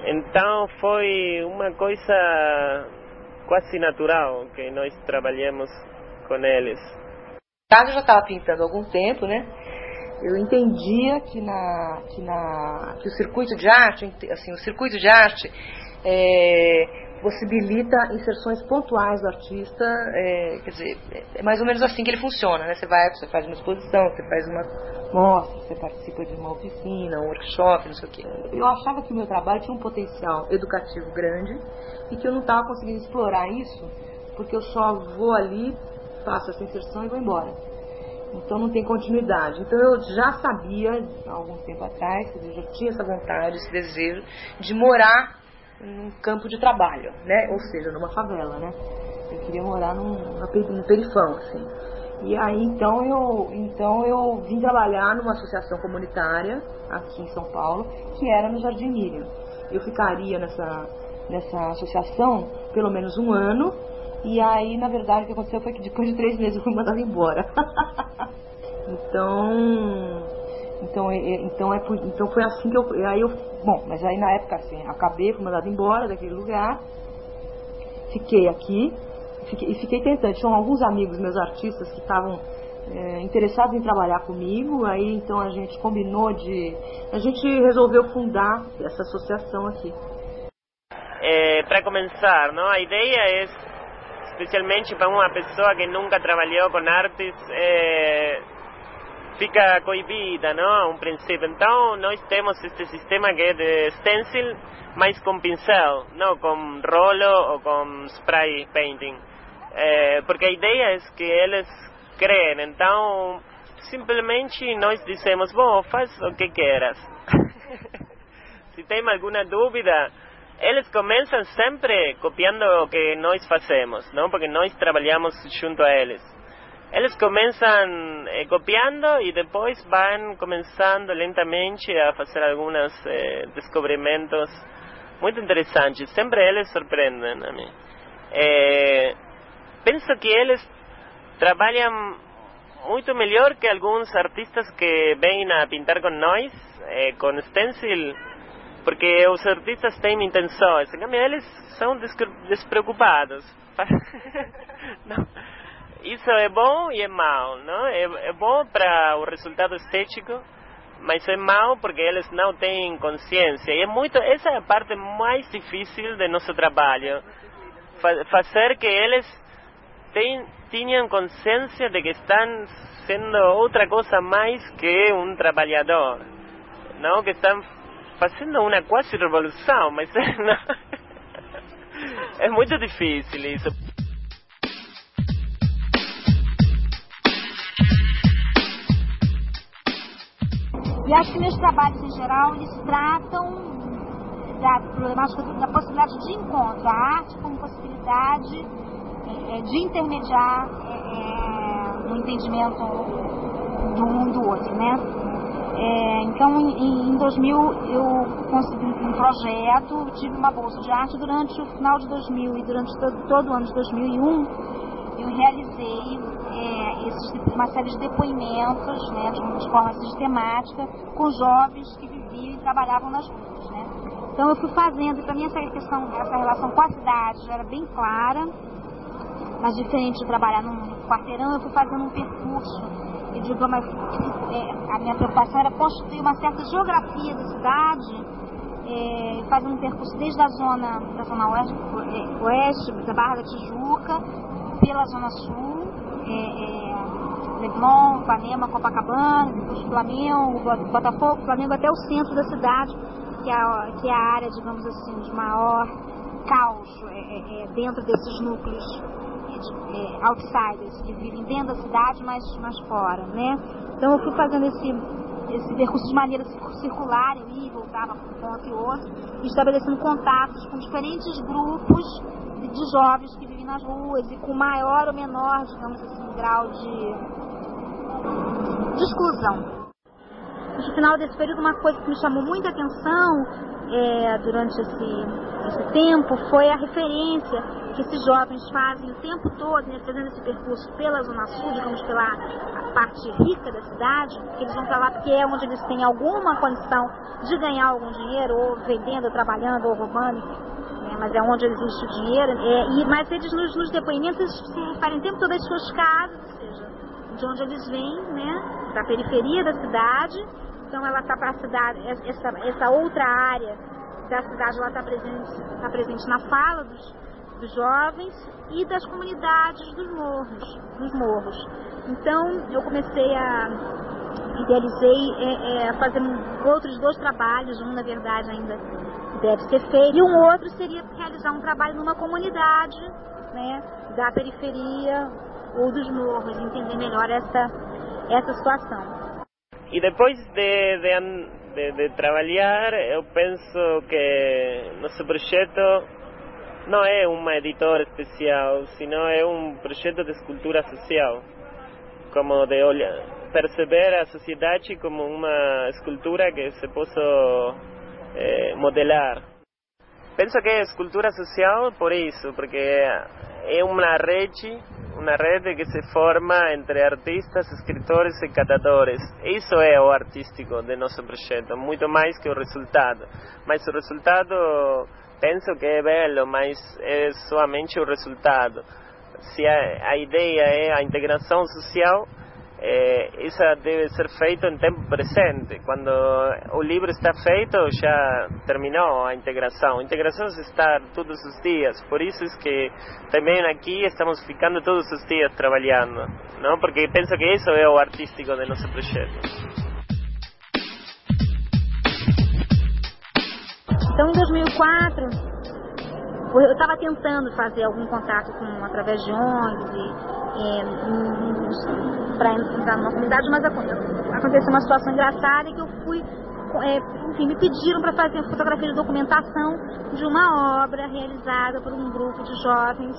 Então 0.06 0.68
foi 0.80 1.42
uma 1.44 1.72
coisa 1.72 2.88
quase 3.46 3.78
natural 3.78 4.46
que 4.54 4.70
nós 4.70 4.94
trabalhamos 5.04 5.68
com 6.28 6.36
eles. 6.36 6.78
Eu 7.72 7.92
já 7.92 8.00
estava 8.00 8.24
pintando 8.24 8.62
há 8.62 8.66
algum 8.66 8.84
tempo, 8.90 9.26
né? 9.26 9.44
Eu 10.22 10.36
entendia 10.36 11.20
que 11.20 11.40
na, 11.40 12.02
que 12.08 12.22
na 12.22 12.96
que 13.02 13.08
o 13.08 13.12
circuito 13.12 13.54
de 13.56 13.68
arte, 13.68 14.06
assim, 14.30 14.52
o 14.52 14.58
circuito 14.58 14.96
de 14.98 15.08
arte 15.08 15.50
é, 16.04 17.05
possibilita 17.26 17.96
inserções 18.12 18.62
pontuais 18.68 19.20
do 19.20 19.26
artista, 19.26 19.84
é, 19.84 20.60
quer 20.62 20.70
dizer, 20.70 20.98
é 21.34 21.42
mais 21.42 21.58
ou 21.58 21.66
menos 21.66 21.82
assim 21.82 22.04
que 22.04 22.10
ele 22.10 22.20
funciona, 22.20 22.64
né? 22.64 22.74
Você 22.74 22.86
vai, 22.86 23.10
você 23.12 23.26
faz 23.26 23.44
uma 23.46 23.54
exposição, 23.54 24.08
você 24.10 24.22
faz 24.28 24.46
uma 24.46 24.62
mostra, 25.12 25.58
você 25.58 25.74
participa 25.74 26.24
de 26.24 26.34
uma 26.36 26.52
oficina, 26.52 27.18
um 27.18 27.26
workshop, 27.26 27.88
não 27.88 27.94
sei 27.94 28.08
o 28.08 28.12
quê. 28.12 28.24
Eu 28.52 28.64
achava 28.64 29.02
que 29.02 29.12
o 29.12 29.16
meu 29.16 29.26
trabalho 29.26 29.60
tinha 29.60 29.74
um 29.74 29.80
potencial 29.80 30.46
educativo 30.52 31.10
grande 31.10 31.58
e 32.12 32.16
que 32.16 32.28
eu 32.28 32.30
não 32.30 32.42
estava 32.42 32.64
conseguindo 32.68 33.00
explorar 33.00 33.48
isso 33.48 33.90
porque 34.36 34.54
eu 34.54 34.62
só 34.62 34.94
vou 35.16 35.32
ali, 35.32 35.76
faço 36.24 36.50
essa 36.50 36.62
inserção 36.62 37.06
e 37.06 37.08
vou 37.08 37.18
embora. 37.18 37.52
Então 38.34 38.56
não 38.56 38.70
tem 38.70 38.84
continuidade. 38.84 39.62
Então 39.62 39.76
eu 39.80 40.00
já 40.14 40.34
sabia, 40.34 40.92
há 41.26 41.32
algum 41.32 41.56
tempo 41.64 41.82
atrás, 41.82 42.30
eu 42.36 42.52
já 42.54 42.62
tinha 42.74 42.90
essa 42.90 43.02
vontade, 43.02 43.56
esse 43.56 43.72
desejo 43.72 44.22
de 44.60 44.74
morar 44.74 45.44
num 45.80 46.10
campo 46.22 46.48
de 46.48 46.58
trabalho, 46.58 47.12
né? 47.24 47.48
Ou 47.50 47.60
seja, 47.60 47.90
numa 47.92 48.08
favela, 48.10 48.58
né? 48.58 48.72
Eu 49.30 49.38
queria 49.40 49.62
morar 49.62 49.94
num, 49.94 50.14
num 50.14 50.82
perifão, 50.82 51.36
assim. 51.36 51.66
E 52.22 52.36
aí 52.36 52.62
então 52.62 53.04
eu, 53.04 53.48
então 53.52 54.06
eu 54.06 54.42
vim 54.48 54.58
trabalhar 54.60 55.14
numa 55.16 55.32
associação 55.32 55.78
comunitária 55.78 56.62
aqui 56.90 57.22
em 57.22 57.28
São 57.28 57.44
Paulo, 57.52 57.86
que 58.18 58.30
era 58.30 58.48
no 58.48 58.58
Jardim 58.58 58.88
Miriam. 58.88 59.26
Eu 59.70 59.80
ficaria 59.82 60.38
nessa, 60.38 60.86
nessa 61.28 61.70
associação 61.72 62.48
pelo 62.72 62.90
menos 62.90 63.18
um 63.18 63.32
ano, 63.32 63.74
e 64.24 64.40
aí 64.40 64.78
na 64.78 64.88
verdade 64.88 65.24
o 65.24 65.26
que 65.26 65.32
aconteceu 65.32 65.60
foi 65.60 65.72
que 65.74 65.82
depois 65.82 66.08
de 66.08 66.16
três 66.16 66.38
meses 66.38 66.56
eu 66.56 66.62
fui 66.62 66.74
mandada 66.74 66.98
embora. 66.98 67.46
então 68.88 70.35
então, 70.82 71.10
é, 71.10 71.16
é, 71.16 71.42
então, 71.42 71.72
é, 71.72 71.78
então 72.04 72.26
foi 72.28 72.44
assim 72.44 72.70
que 72.70 72.76
eu. 72.76 73.06
Aí 73.06 73.20
eu. 73.20 73.28
Bom, 73.64 73.84
mas 73.86 74.04
aí 74.04 74.16
na 74.18 74.32
época 74.32 74.56
assim, 74.56 74.80
acabei, 74.86 75.32
fui 75.32 75.42
mandado 75.44 75.68
embora 75.68 76.08
daquele 76.08 76.34
lugar. 76.34 76.80
Fiquei 78.12 78.48
aqui. 78.48 78.92
Fiquei, 79.48 79.70
e 79.70 79.74
fiquei 79.76 80.02
tentando. 80.02 80.34
Tinham 80.34 80.54
alguns 80.54 80.82
amigos 80.82 81.18
meus 81.18 81.36
artistas 81.36 81.90
que 81.92 82.00
estavam 82.00 82.38
é, 82.92 83.20
interessados 83.20 83.74
em 83.74 83.82
trabalhar 83.82 84.20
comigo. 84.20 84.84
Aí 84.84 85.14
então 85.14 85.40
a 85.40 85.48
gente 85.50 85.78
combinou 85.80 86.32
de. 86.32 86.76
A 87.12 87.18
gente 87.18 87.46
resolveu 87.60 88.04
fundar 88.12 88.66
essa 88.80 89.02
associação 89.02 89.66
aqui. 89.68 89.92
É, 91.22 91.62
para 91.64 91.82
começar, 91.82 92.52
não? 92.52 92.68
a 92.68 92.78
ideia 92.78 93.16
é, 93.16 93.44
especialmente 94.30 94.94
para 94.94 95.08
uma 95.08 95.28
pessoa 95.32 95.74
que 95.74 95.86
nunca 95.86 96.20
trabalhou 96.20 96.70
com 96.70 96.78
artes, 96.78 97.34
é, 97.50 98.40
fica 99.38 99.80
coibida, 99.82 100.54
não? 100.54 100.92
Um 100.92 100.98
princípio. 100.98 101.46
Então, 101.48 101.96
nós 101.96 102.20
temos 102.28 102.62
este 102.64 102.86
sistema 102.86 103.32
que 103.34 103.42
é 103.42 103.52
de 103.52 103.90
stencil, 103.92 104.56
mas 104.96 105.18
com 105.20 105.40
pincel, 105.40 106.06
não 106.14 106.36
com 106.38 106.80
rolo 106.80 107.52
ou 107.52 107.60
com 107.60 108.04
spray 108.06 108.66
painting. 108.72 109.16
É, 109.74 110.22
porque 110.22 110.46
a 110.46 110.50
ideia 110.50 110.96
é 110.96 110.98
que 111.16 111.24
eles 111.24 111.68
creem, 112.18 112.62
então 112.62 113.40
simplesmente 113.90 114.74
nós 114.76 115.04
dizemos, 115.04 115.52
bom, 115.52 115.82
faz 115.84 116.10
o 116.22 116.34
que 116.34 116.48
queiras. 116.48 116.98
Se 118.74 118.82
tem 118.88 119.06
alguma 119.08 119.44
dúvida, 119.44 120.10
eles 120.60 120.90
começam 120.90 121.44
sempre 121.44 122.14
copiando 122.22 122.62
o 122.82 122.88
que 122.88 123.16
nós 123.16 123.46
fazemos, 123.46 124.10
não? 124.14 124.30
Porque 124.30 124.48
nós 124.48 124.74
trabalhamos 124.76 125.34
junto 125.60 125.82
a 125.82 125.92
eles. 125.94 126.35
Eles 126.92 127.14
começam 127.16 128.26
eh, 128.28 128.46
copiando 128.46 129.20
e 129.20 129.32
depois 129.32 129.82
vão 129.84 130.36
começando 130.36 131.10
lentamente 131.12 131.94
a 131.98 132.12
fazer 132.14 132.42
alguns 132.42 132.92
eh, 133.06 133.46
descobrimentos 133.54 134.48
muito 135.20 135.40
interessantes. 135.40 136.08
Sempre 136.14 136.48
eles 136.48 136.70
surpreendem 136.72 137.32
a 137.32 137.52
mim. 137.52 137.68
Eh, 138.32 139.14
penso 139.84 140.06
que 140.20 140.28
eles 140.28 140.60
trabalham 141.38 142.16
muito 142.86 143.14
melhor 143.14 143.56
que 143.56 143.68
alguns 143.68 144.14
artistas 144.14 144.70
que 144.76 145.16
vêm 145.16 145.50
a 145.52 145.66
pintar 145.66 146.00
com 146.00 146.10
nós, 146.10 146.52
eh, 146.86 147.12
com 147.18 147.36
stencil, 147.42 148.14
porque 148.84 149.28
os 149.28 149.44
artistas 149.44 149.98
têm 149.98 150.24
intenções. 150.24 150.94
Em 150.94 151.00
cambio, 151.00 151.20
eles 151.20 151.44
são 151.78 151.98
despreocupados. 152.48 153.44
Não 155.04 155.26
isso 156.12 156.30
é 156.30 156.48
bom 156.48 156.90
e 156.92 157.02
é 157.02 157.08
mal, 157.08 157.58
não? 157.58 157.86
É, 157.86 158.02
é 158.28 158.32
bom 158.32 158.64
para 158.66 159.16
o 159.18 159.24
resultado 159.24 159.74
estético, 159.74 160.40
mas 161.00 161.26
é 161.28 161.36
mal 161.36 161.76
porque 161.76 162.00
eles 162.00 162.30
não 162.30 162.54
têm 162.54 162.96
consciência. 162.98 163.72
E 163.72 163.82
é 163.82 163.86
muito, 163.86 164.16
essa 164.18 164.50
é 164.50 164.56
a 164.58 164.62
parte 164.62 164.94
mais 164.94 165.48
difícil 165.50 166.16
do 166.16 166.28
nosso 166.28 166.54
trabalho, 166.54 167.22
Fa 168.00 168.24
fazer 168.26 168.76
que 168.76 168.86
eles 168.86 169.26
ten, 170.12 170.44
tenham 170.70 171.08
consciência 171.08 171.88
de 171.88 172.02
que 172.02 172.10
estão 172.10 172.66
sendo 173.06 173.36
outra 173.54 173.88
coisa 173.88 174.20
mais 174.20 174.68
que 174.72 175.12
um 175.12 175.34
trabalhador, 175.34 176.20
não? 177.00 177.22
Que 177.22 177.30
estão 177.30 177.62
fazendo 178.18 178.60
uma 178.60 178.82
quase 178.82 179.16
revolução, 179.16 179.90
mas 179.92 180.10
é, 182.40 182.46
é 182.46 182.48
muito 182.50 182.76
difícil 182.78 183.40
isso. 183.54 183.95
E 191.06 191.14
acho 191.14 191.32
que 191.32 191.38
meus 191.38 191.56
trabalhos 191.58 192.02
em 192.02 192.10
geral, 192.16 192.56
eles 192.56 192.70
tratam 192.84 193.46
da 194.60 194.80
problemática 194.80 195.42
da 195.42 195.68
possibilidade 195.68 196.18
de 196.18 196.32
encontro, 196.32 196.88
a 196.88 197.18
arte 197.18 197.38
como 197.38 197.56
possibilidade 197.58 198.66
é, 199.48 199.60
de 199.60 199.84
intermediar 199.84 200.68
é, 200.68 202.08
no 202.08 202.16
entendimento 202.16 202.78
do 203.94 204.04
um 204.04 204.32
do 204.32 204.48
outro, 204.48 204.74
né? 204.74 204.98
É, 205.78 206.22
então, 206.22 206.58
em, 206.58 207.10
em 207.10 207.16
2000, 207.18 207.56
eu 207.90 208.04
consegui 208.50 208.86
um 208.86 209.12
projeto, 209.12 210.10
tive 210.18 210.34
uma 210.36 210.50
bolsa 210.50 210.80
de 210.80 210.90
arte 210.90 211.16
durante 211.18 211.60
o 211.60 211.66
final 211.66 211.98
de 211.98 212.08
2000 212.08 212.56
e 212.56 212.62
durante 212.64 212.98
todo, 212.98 213.28
todo 213.28 213.50
o 213.50 213.52
ano 213.52 213.66
de 213.66 213.74
2001, 213.74 214.46
eu 215.18 215.28
realizei 215.28 216.18
é, 216.56 217.08
esses, 217.08 217.54
uma 217.54 217.66
série 217.68 217.90
de 217.90 217.98
depoimentos, 217.98 219.10
né, 219.12 219.30
de, 219.30 219.70
forma 219.70 219.92
sistemática, 219.94 220.86
com 221.14 221.30
jovens 221.30 221.96
que 221.96 222.08
viviam 222.08 222.54
e 222.54 222.58
trabalhavam 222.58 223.10
nas 223.10 223.28
ruas, 223.28 223.70
né. 223.70 223.86
Então 224.32 224.48
eu 224.50 224.56
fui 224.56 224.70
fazendo, 224.70 225.22
para 225.24 225.34
mim 225.34 225.44
essa 225.44 225.60
questão, 225.70 226.08
essa 226.12 226.36
relação 226.36 226.70
com 226.70 226.80
a 226.82 226.88
cidade 226.88 227.46
já 227.46 227.54
era 227.54 227.64
bem 227.64 227.86
clara, 227.94 228.46
mas 229.60 229.74
diferente 229.76 230.18
de 230.18 230.26
trabalhar 230.26 230.62
num 230.62 231.08
quarteirão, 231.08 231.54
eu 231.54 231.60
fui 231.60 231.70
fazendo 231.70 232.04
um 232.04 232.10
percurso 232.10 232.96
e 233.36 233.40
digamos, 233.40 233.84
é, 234.50 234.94
a 234.94 234.98
minha 234.98 235.14
preocupação 235.14 235.60
era 235.60 235.70
construir 235.72 236.20
uma 236.20 236.34
certa 236.36 236.64
geografia 236.64 237.34
da 237.34 237.44
cidade, 237.48 238.26
é, 238.86 239.44
fazendo 239.48 239.74
um 239.74 239.78
percurso 239.78 240.16
desde 240.16 240.40
a 240.40 240.48
zona, 240.48 241.00
da 241.16 241.24
zona 241.24 241.50
oeste, 241.50 241.74
é, 241.74 242.44
oeste, 242.44 242.92
da 242.92 243.12
Barra 243.12 243.36
da 243.36 243.42
Tijuca, 243.42 244.20
pela 244.80 245.04
zona 245.06 245.30
sul, 245.30 245.75
é, 246.26 246.90
é, 246.90 247.60
Leblon, 247.60 248.22
Ipanema, 248.22 248.68
Copacabana, 248.68 249.52
Flamengo, 249.88 250.60
Botafogo, 250.92 251.42
Flamengo 251.44 251.74
até 251.74 251.90
o 251.90 251.96
centro 252.08 252.34
da 252.34 252.44
cidade, 252.44 252.96
que 253.42 253.50
é 253.50 253.54
a, 253.54 253.92
que 254.00 254.08
é 254.08 254.12
a 254.12 254.34
área, 254.34 254.50
digamos 254.50 254.84
assim, 254.86 255.20
de 255.20 255.32
maior 255.32 255.86
caos 256.46 257.02
é, 257.08 257.62
é, 257.62 257.66
dentro 257.68 258.04
desses 258.04 258.40
núcleos 258.40 259.02
é, 259.94 260.26
outsiders 260.26 261.00
que 261.02 261.12
vivem 261.14 261.42
dentro 261.44 261.74
da 261.74 261.82
cidade, 261.82 262.22
mas, 262.24 262.44
mas 262.60 262.78
fora, 262.80 263.22
né? 263.28 263.58
Então 263.96 264.12
eu 264.12 264.18
fui 264.18 264.32
fazendo 264.36 264.66
esse, 264.66 264.90
esse 265.50 265.74
percurso 265.74 266.06
de 266.08 266.14
maneira 266.14 266.44
circular, 266.80 267.36
eu 267.38 267.48
ia 267.48 267.66
e 267.66 267.70
voltava 267.70 268.14
para 268.14 268.28
um 268.28 268.40
ponto 268.40 268.68
e 268.68 268.72
outro, 268.72 269.10
estabelecendo 269.44 269.96
contatos 269.98 270.66
com 270.66 270.78
diferentes 270.78 271.40
grupos 271.40 272.22
de 272.60 272.90
jovens 272.90 273.36
que 273.36 273.46
vivem 273.46 273.64
nas 273.64 273.82
ruas 273.82 274.30
e 274.30 274.36
com 274.38 274.54
maior 274.54 275.08
ou 275.08 275.14
menor, 275.14 275.64
digamos 275.66 276.02
assim, 276.02 276.34
grau 276.34 276.70
de, 276.70 277.14
de 278.96 279.02
exclusão. 279.02 279.86
No 280.76 280.94
final 280.94 281.16
desse 281.18 281.36
período, 281.36 281.60
uma 281.60 281.74
coisa 281.80 282.00
que 282.02 282.08
me 282.08 282.16
chamou 282.20 282.42
muita 282.44 282.68
atenção 282.68 283.46
é, 283.90 284.38
durante 284.38 284.80
esse, 284.80 285.26
esse 285.68 285.92
tempo 285.92 286.36
foi 286.50 286.68
a 286.68 286.76
referência 286.76 287.62
que 287.94 288.02
esses 288.02 288.24
jovens 288.26 288.68
fazem 288.70 289.10
o 289.10 289.14
tempo 289.16 289.48
todo, 289.56 289.86
né, 289.86 289.98
fazendo 290.04 290.26
esse 290.28 290.40
percurso 290.42 290.92
pela 290.96 291.22
Zona 291.22 291.46
Sul, 291.46 291.72
digamos 291.72 292.02
pela 292.02 292.36
parte 292.92 293.30
rica 293.42 293.72
da 293.72 293.80
cidade, 293.82 294.38
que 294.56 294.64
eles 294.64 294.74
vão 294.74 294.84
para 294.84 294.98
lá 294.98 295.10
porque 295.12 295.30
é 295.30 295.46
onde 295.46 295.64
eles 295.64 295.82
têm 295.84 296.04
alguma 296.04 296.56
condição 296.56 297.08
de 297.42 297.56
ganhar 297.58 297.88
algum 297.88 298.10
dinheiro, 298.12 298.54
ou 298.54 298.76
vendendo, 298.86 299.24
ou 299.24 299.30
trabalhando, 299.30 299.86
ou 299.86 299.94
roubando, 299.94 300.44
né, 300.44 300.56
mas 301.18 301.34
é 301.34 301.42
onde 301.42 301.66
existe 301.66 302.04
o 302.04 302.08
dinheiro. 302.08 302.52
É, 302.52 303.00
e, 303.00 303.04
mas 303.06 303.30
eles 303.30 303.52
nos, 303.52 303.76
nos 303.76 303.90
depoimentos 303.90 304.40
eles 304.40 304.54
se 304.54 304.80
referem 304.94 305.18
o 305.18 305.22
tempo 305.22 305.38
todo 305.38 305.52
às 305.52 305.66
suas 305.66 305.92
casas, 305.92 306.40
ou 306.40 306.58
seja, 306.58 306.86
de 307.36 307.46
onde 307.46 307.62
eles 307.62 307.88
vêm, 307.88 308.22
né, 308.32 308.92
da 308.94 309.04
periferia 309.04 309.64
da 309.64 309.74
cidade, 309.74 310.46
então 310.86 311.04
ela 311.04 311.20
está 311.20 311.36
para 311.36 311.50
a 311.50 311.54
cidade, 311.54 312.00
essa, 312.08 312.48
essa 312.48 312.90
outra 312.90 313.24
área 313.24 313.76
da 314.30 314.42
cidade, 314.42 314.78
ela 314.78 314.88
está 314.88 315.02
presente, 315.02 315.80
tá 315.80 315.90
presente 315.90 316.28
na 316.28 316.38
fala 316.48 316.84
dos, 316.84 317.14
dos 317.60 317.74
jovens 317.74 318.50
e 318.70 318.84
das 318.86 319.04
comunidades 319.06 319.94
dos 319.94 320.10
morros, 320.12 320.80
dos 320.98 321.12
morros. 321.14 321.68
Então 322.08 322.50
eu 322.70 322.82
comecei 322.82 323.34
a 323.34 323.70
idealizei 324.60 325.34
é, 325.38 325.88
é, 325.88 325.92
fazer 325.94 326.20
outros 326.64 326.98
dois 326.98 327.16
trabalhos, 327.18 327.80
um 327.80 327.92
na 327.92 328.02
verdade 328.02 328.50
ainda 328.50 328.78
deve 329.40 329.62
ser 329.68 329.80
feito, 329.90 330.16
e 330.16 330.22
um 330.22 330.44
outro 330.44 330.68
seria 330.70 331.02
realizar 331.16 331.52
um 331.52 331.60
trabalho 331.60 331.94
numa 331.96 332.14
comunidade 332.14 333.00
né, 333.54 333.82
da 334.16 334.32
periferia 334.32 335.28
ou 335.76 335.92
dos 335.92 336.10
morros, 336.10 336.58
entender 336.58 336.96
melhor 336.96 337.30
essa, 337.30 337.70
essa 338.30 338.52
situação. 338.54 339.36
E 339.92 340.00
depois 340.00 340.36
de, 340.52 340.98
de, 340.98 341.48
de, 341.74 341.92
de 341.92 342.16
trabalhar, 342.16 342.92
eu 342.94 343.22
penso 343.24 344.02
que 344.08 344.92
nosso 345.00 345.24
projeto 345.24 346.04
não 346.88 347.04
é 347.04 347.26
uma 347.26 347.56
editora 347.56 348.02
especial, 348.02 348.86
sino 348.98 349.16
é 349.28 349.44
um 349.44 349.76
projeto 349.76 350.24
de 350.24 350.30
escultura 350.32 350.82
social, 350.84 351.42
como 352.32 352.66
de 352.66 352.82
olhar, 352.82 353.22
perceber 353.52 354.14
a 354.14 354.26
sociedade 354.26 354.96
como 354.96 355.24
uma 355.24 355.88
escultura 355.90 356.52
que 356.52 356.70
se 356.72 356.88
possa 356.88 357.20
eh, 358.36 358.74
modelar. 358.76 359.42
Penso 360.36 360.60
que 360.60 360.68
é 360.68 360.82
escultura 360.82 361.30
social 361.32 361.92
por 361.92 362.12
isso, 362.12 362.52
porque 362.54 362.76
é 362.76 363.82
uma 363.82 364.16
rede 364.18 364.78
uma 365.18 365.34
rede 365.34 365.74
que 365.74 365.84
se 365.86 366.02
forma 366.12 366.74
entre 366.74 367.02
artistas, 367.02 367.66
escritores 367.72 368.40
e 368.42 368.48
catadores. 368.48 369.20
Isso 369.44 369.74
é 369.76 370.00
o 370.00 370.10
artístico 370.10 370.82
do 370.82 370.96
nosso 370.96 371.22
projeto, 371.24 371.76
muito 371.76 372.06
mais 372.08 372.38
que 372.38 372.48
o 372.48 372.54
resultado. 372.54 373.26
Mas 373.66 373.86
o 373.88 373.92
resultado, 373.92 375.08
penso 375.40 375.74
que 375.78 375.86
é 375.86 376.02
belo, 376.02 376.46
mas 376.46 376.76
é 377.00 377.30
somente 377.48 377.98
o 377.98 378.04
resultado. 378.04 378.84
Se 379.54 379.66
a, 379.66 380.10
a 380.10 380.16
ideia 380.18 380.62
é 380.62 380.92
a 380.92 381.02
integração 381.02 381.64
social, 381.66 382.28
eh, 382.88 383.46
essa 383.46 383.74
deve 383.82 384.08
ser 384.10 384.28
feita 384.38 384.68
em 384.68 384.78
tempo 384.78 385.02
presente. 385.08 385.80
Quando 385.84 386.08
o 386.72 386.82
livro 386.82 387.10
está 387.10 387.32
feito, 387.34 387.76
já 388.00 388.48
terminou 388.64 389.26
a 389.26 389.34
integração. 389.34 389.98
A 389.98 390.04
integração 390.04 390.46
está 390.46 391.00
todos 391.12 391.36
os 391.44 391.62
dias, 391.62 392.00
por 392.08 392.22
isso 392.22 392.44
é 392.44 392.62
que 392.62 392.92
também 393.32 393.60
aqui 393.66 394.04
estamos 394.04 394.38
ficando 394.46 394.80
todos 394.82 395.04
os 395.10 395.26
dias 395.26 395.52
trabalhando, 395.56 396.28
não? 396.60 396.78
porque 396.78 397.08
penso 397.12 397.36
que 397.36 397.54
isso 397.54 397.70
é 397.70 397.88
o 397.88 397.98
artístico 397.98 398.54
do 398.54 398.66
nosso 398.66 398.88
projeto. 398.92 399.76
Então, 404.12 404.28
em 404.28 404.32
2004, 404.32 405.24
eu 406.54 406.72
estava 406.72 406.96
tentando 406.98 407.50
fazer 407.56 407.82
algum 407.82 408.06
contato 408.06 408.52
com 408.58 408.84
através 408.84 409.22
de 409.24 409.32
ONGs 409.32 409.90
e 410.56 410.80
é, 410.80 412.25
para 412.36 412.52
entrar 412.52 412.96
numa 412.96 413.10
comunidade, 413.10 413.48
mas 413.50 413.64
aconteceu 413.64 414.68
uma 414.68 414.80
situação 414.80 415.12
engraçada 415.12 415.72
que 415.72 415.80
eu 415.80 415.88
fui, 416.04 416.22
é, 416.82 416.98
enfim, 417.30 417.46
me 417.48 417.56
pediram 417.56 418.00
para 418.00 418.12
fazer 418.12 418.42
fotografia 418.50 418.88
de 418.88 418.94
documentação 418.94 419.76
de 420.14 420.24
uma 420.24 420.84
obra 420.84 421.06
realizada 421.06 421.80
por 421.80 421.92
um 421.92 422.10
grupo 422.10 422.42
de 422.42 422.54
jovens 422.62 423.16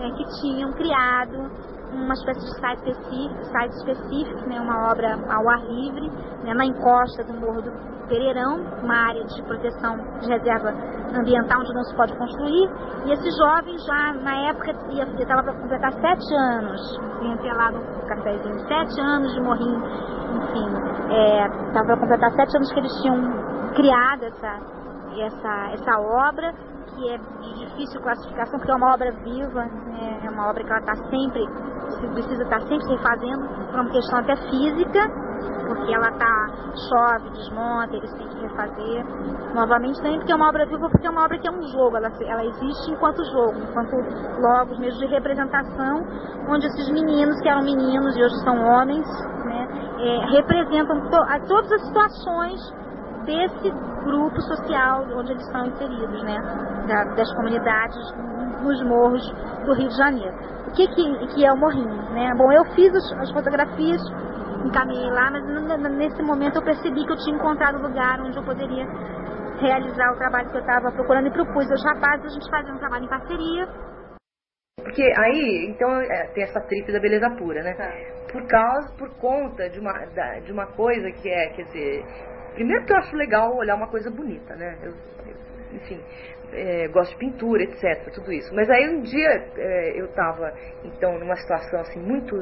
é, 0.00 0.10
que 0.10 0.24
tinham 0.40 0.72
criado 0.72 1.50
uma 1.96 2.14
espécie 2.14 2.40
de 2.40 2.60
site 2.60 2.90
específico, 2.90 3.44
site 3.46 3.72
específico 3.72 4.48
né, 4.48 4.60
uma 4.60 4.90
obra 4.90 5.18
ao 5.28 5.48
ar 5.48 5.64
livre, 5.66 6.10
né, 6.44 6.54
na 6.54 6.64
encosta 6.64 7.24
do 7.24 7.34
Morro 7.34 7.62
do 7.62 7.72
Pereirão, 8.08 8.60
uma 8.82 9.08
área 9.08 9.24
de 9.24 9.42
proteção 9.42 9.96
de 10.20 10.28
reserva 10.28 10.70
ambiental 11.14 11.60
onde 11.60 11.74
não 11.74 11.84
se 11.84 11.96
pode 11.96 12.16
construir. 12.16 12.70
E 13.06 13.12
esse 13.12 13.30
jovem 13.36 13.76
já, 13.78 14.12
na 14.22 14.36
época, 14.50 14.70
estava 15.18 15.42
para 15.42 15.54
completar 15.54 15.92
sete 15.92 16.34
anos, 16.34 17.00
ia 17.42 17.54
lá 17.54 17.72
no 17.72 17.80
cafezinho, 18.06 18.58
sete 18.68 19.00
anos 19.00 19.32
de 19.34 19.40
morrinho, 19.40 19.82
enfim, 20.36 20.66
estava 21.68 21.84
é, 21.84 21.86
para 21.86 21.96
completar 21.96 22.30
sete 22.32 22.56
anos 22.56 22.72
que 22.72 22.78
eles 22.78 22.92
tinham 23.02 23.72
criado 23.74 24.24
essa, 24.24 24.60
essa, 25.18 25.70
essa 25.72 26.00
obra 26.00 26.54
que 26.96 27.10
é 27.10 27.18
de 27.18 27.66
difícil 27.66 28.00
classificação, 28.00 28.58
porque 28.58 28.72
é 28.72 28.74
uma 28.74 28.94
obra 28.94 29.12
viva, 29.12 29.64
né? 29.64 30.20
é 30.24 30.30
uma 30.30 30.48
obra 30.48 30.64
que 30.64 30.70
ela 30.70 30.80
está 30.80 30.94
sempre, 30.94 31.46
precisa 32.08 32.42
estar 32.42 32.60
sempre 32.60 32.84
se 32.84 32.90
refazendo, 32.90 33.48
por 33.70 33.80
uma 33.80 33.90
questão 33.90 34.18
até 34.18 34.36
física, 34.36 35.00
porque 35.66 35.92
ela 35.92 36.10
tá, 36.12 36.48
chove, 36.88 37.30
desmonta, 37.30 37.96
eles 37.96 38.12
têm 38.14 38.28
que 38.28 38.40
refazer 38.40 39.04
novamente 39.54 39.96
também, 39.96 40.18
porque 40.18 40.32
é 40.32 40.36
uma 40.36 40.48
obra 40.48 40.66
viva, 40.66 40.88
porque 40.88 41.06
é 41.06 41.10
uma 41.10 41.24
obra 41.24 41.38
que 41.38 41.48
é 41.48 41.50
um 41.50 41.62
jogo, 41.68 41.96
ela, 41.96 42.10
ela 42.22 42.44
existe 42.44 42.90
enquanto 42.90 43.24
jogo, 43.24 43.58
enquanto 43.58 43.96
logos 44.40 44.78
mesmo 44.78 45.00
de 45.00 45.06
representação, 45.06 46.04
onde 46.48 46.66
esses 46.66 46.90
meninos, 46.90 47.40
que 47.40 47.48
eram 47.48 47.62
meninos 47.62 48.16
e 48.16 48.22
hoje 48.22 48.36
são 48.44 48.56
homens, 48.56 49.06
né, 49.44 49.68
é, 49.98 50.36
representam 50.36 51.00
to, 51.10 51.16
a, 51.16 51.40
todas 51.40 51.72
as 51.72 51.86
situações 51.86 52.74
desse 53.24 53.70
grupo 54.04 54.40
social 54.42 55.04
onde 55.16 55.32
eles 55.32 55.46
são 55.50 55.66
inseridos, 55.66 56.22
né? 56.22 56.38
Da, 56.86 57.04
das 57.16 57.34
comunidades 57.34 58.14
nos 58.62 58.82
morros 58.84 59.22
do 59.64 59.74
Rio 59.74 59.88
de 59.88 59.96
Janeiro. 59.96 60.34
O 60.68 60.70
que, 60.72 60.86
que, 60.88 61.26
que 61.34 61.46
é 61.46 61.52
o 61.52 61.56
morrinho? 61.56 61.96
Né? 62.12 62.34
Bom, 62.36 62.50
eu 62.52 62.64
fiz 62.74 62.94
as, 62.94 63.12
as 63.20 63.30
fotografias, 63.32 64.00
encaminhei 64.64 65.10
lá, 65.10 65.30
mas 65.30 65.44
nesse 65.92 66.22
momento 66.22 66.56
eu 66.56 66.62
percebi 66.62 67.04
que 67.04 67.12
eu 67.12 67.16
tinha 67.16 67.36
encontrado 67.36 67.78
um 67.78 67.82
lugar 67.82 68.20
onde 68.20 68.36
eu 68.36 68.44
poderia 68.44 68.86
realizar 69.60 70.12
o 70.12 70.18
trabalho 70.18 70.50
que 70.50 70.56
eu 70.56 70.60
estava 70.60 70.92
procurando 70.92 71.28
e 71.28 71.32
propus 71.32 71.70
aos 71.70 71.84
rapazes 71.84 72.26
a 72.26 72.28
gente 72.30 72.50
fazer 72.50 72.72
um 72.72 72.78
trabalho 72.78 73.04
em 73.04 73.08
parceria. 73.08 73.68
Porque 74.82 75.02
aí, 75.18 75.66
então, 75.70 75.90
é, 76.00 76.26
tem 76.34 76.44
essa 76.44 76.60
trip 76.60 76.92
da 76.92 77.00
beleza 77.00 77.28
pura, 77.36 77.62
né? 77.62 77.74
Tá. 77.74 77.90
Por 78.30 78.46
causa, 78.46 78.94
por 78.96 79.10
conta 79.18 79.68
de 79.70 79.80
uma, 79.80 79.92
da, 80.14 80.40
de 80.40 80.52
uma 80.52 80.66
coisa 80.66 81.10
que 81.10 81.28
é, 81.28 81.48
quer 81.50 81.62
dizer, 81.64 82.04
primeiro 82.54 82.84
que 82.84 82.92
eu 82.92 82.98
acho 82.98 83.16
legal 83.16 83.56
olhar 83.56 83.74
uma 83.74 83.88
coisa 83.88 84.10
bonita, 84.10 84.54
né? 84.54 84.78
Eu, 84.82 84.94
enfim, 85.72 86.00
é, 86.52 86.88
gosto 86.88 87.12
de 87.12 87.18
pintura, 87.18 87.62
etc, 87.64 88.12
tudo 88.14 88.32
isso. 88.32 88.54
Mas 88.54 88.68
aí 88.70 88.88
um 88.88 89.02
dia 89.02 89.50
é, 89.56 90.00
eu 90.00 90.06
estava, 90.06 90.52
então, 90.84 91.18
numa 91.18 91.36
situação 91.36 91.80
assim 91.80 92.00
muito 92.00 92.36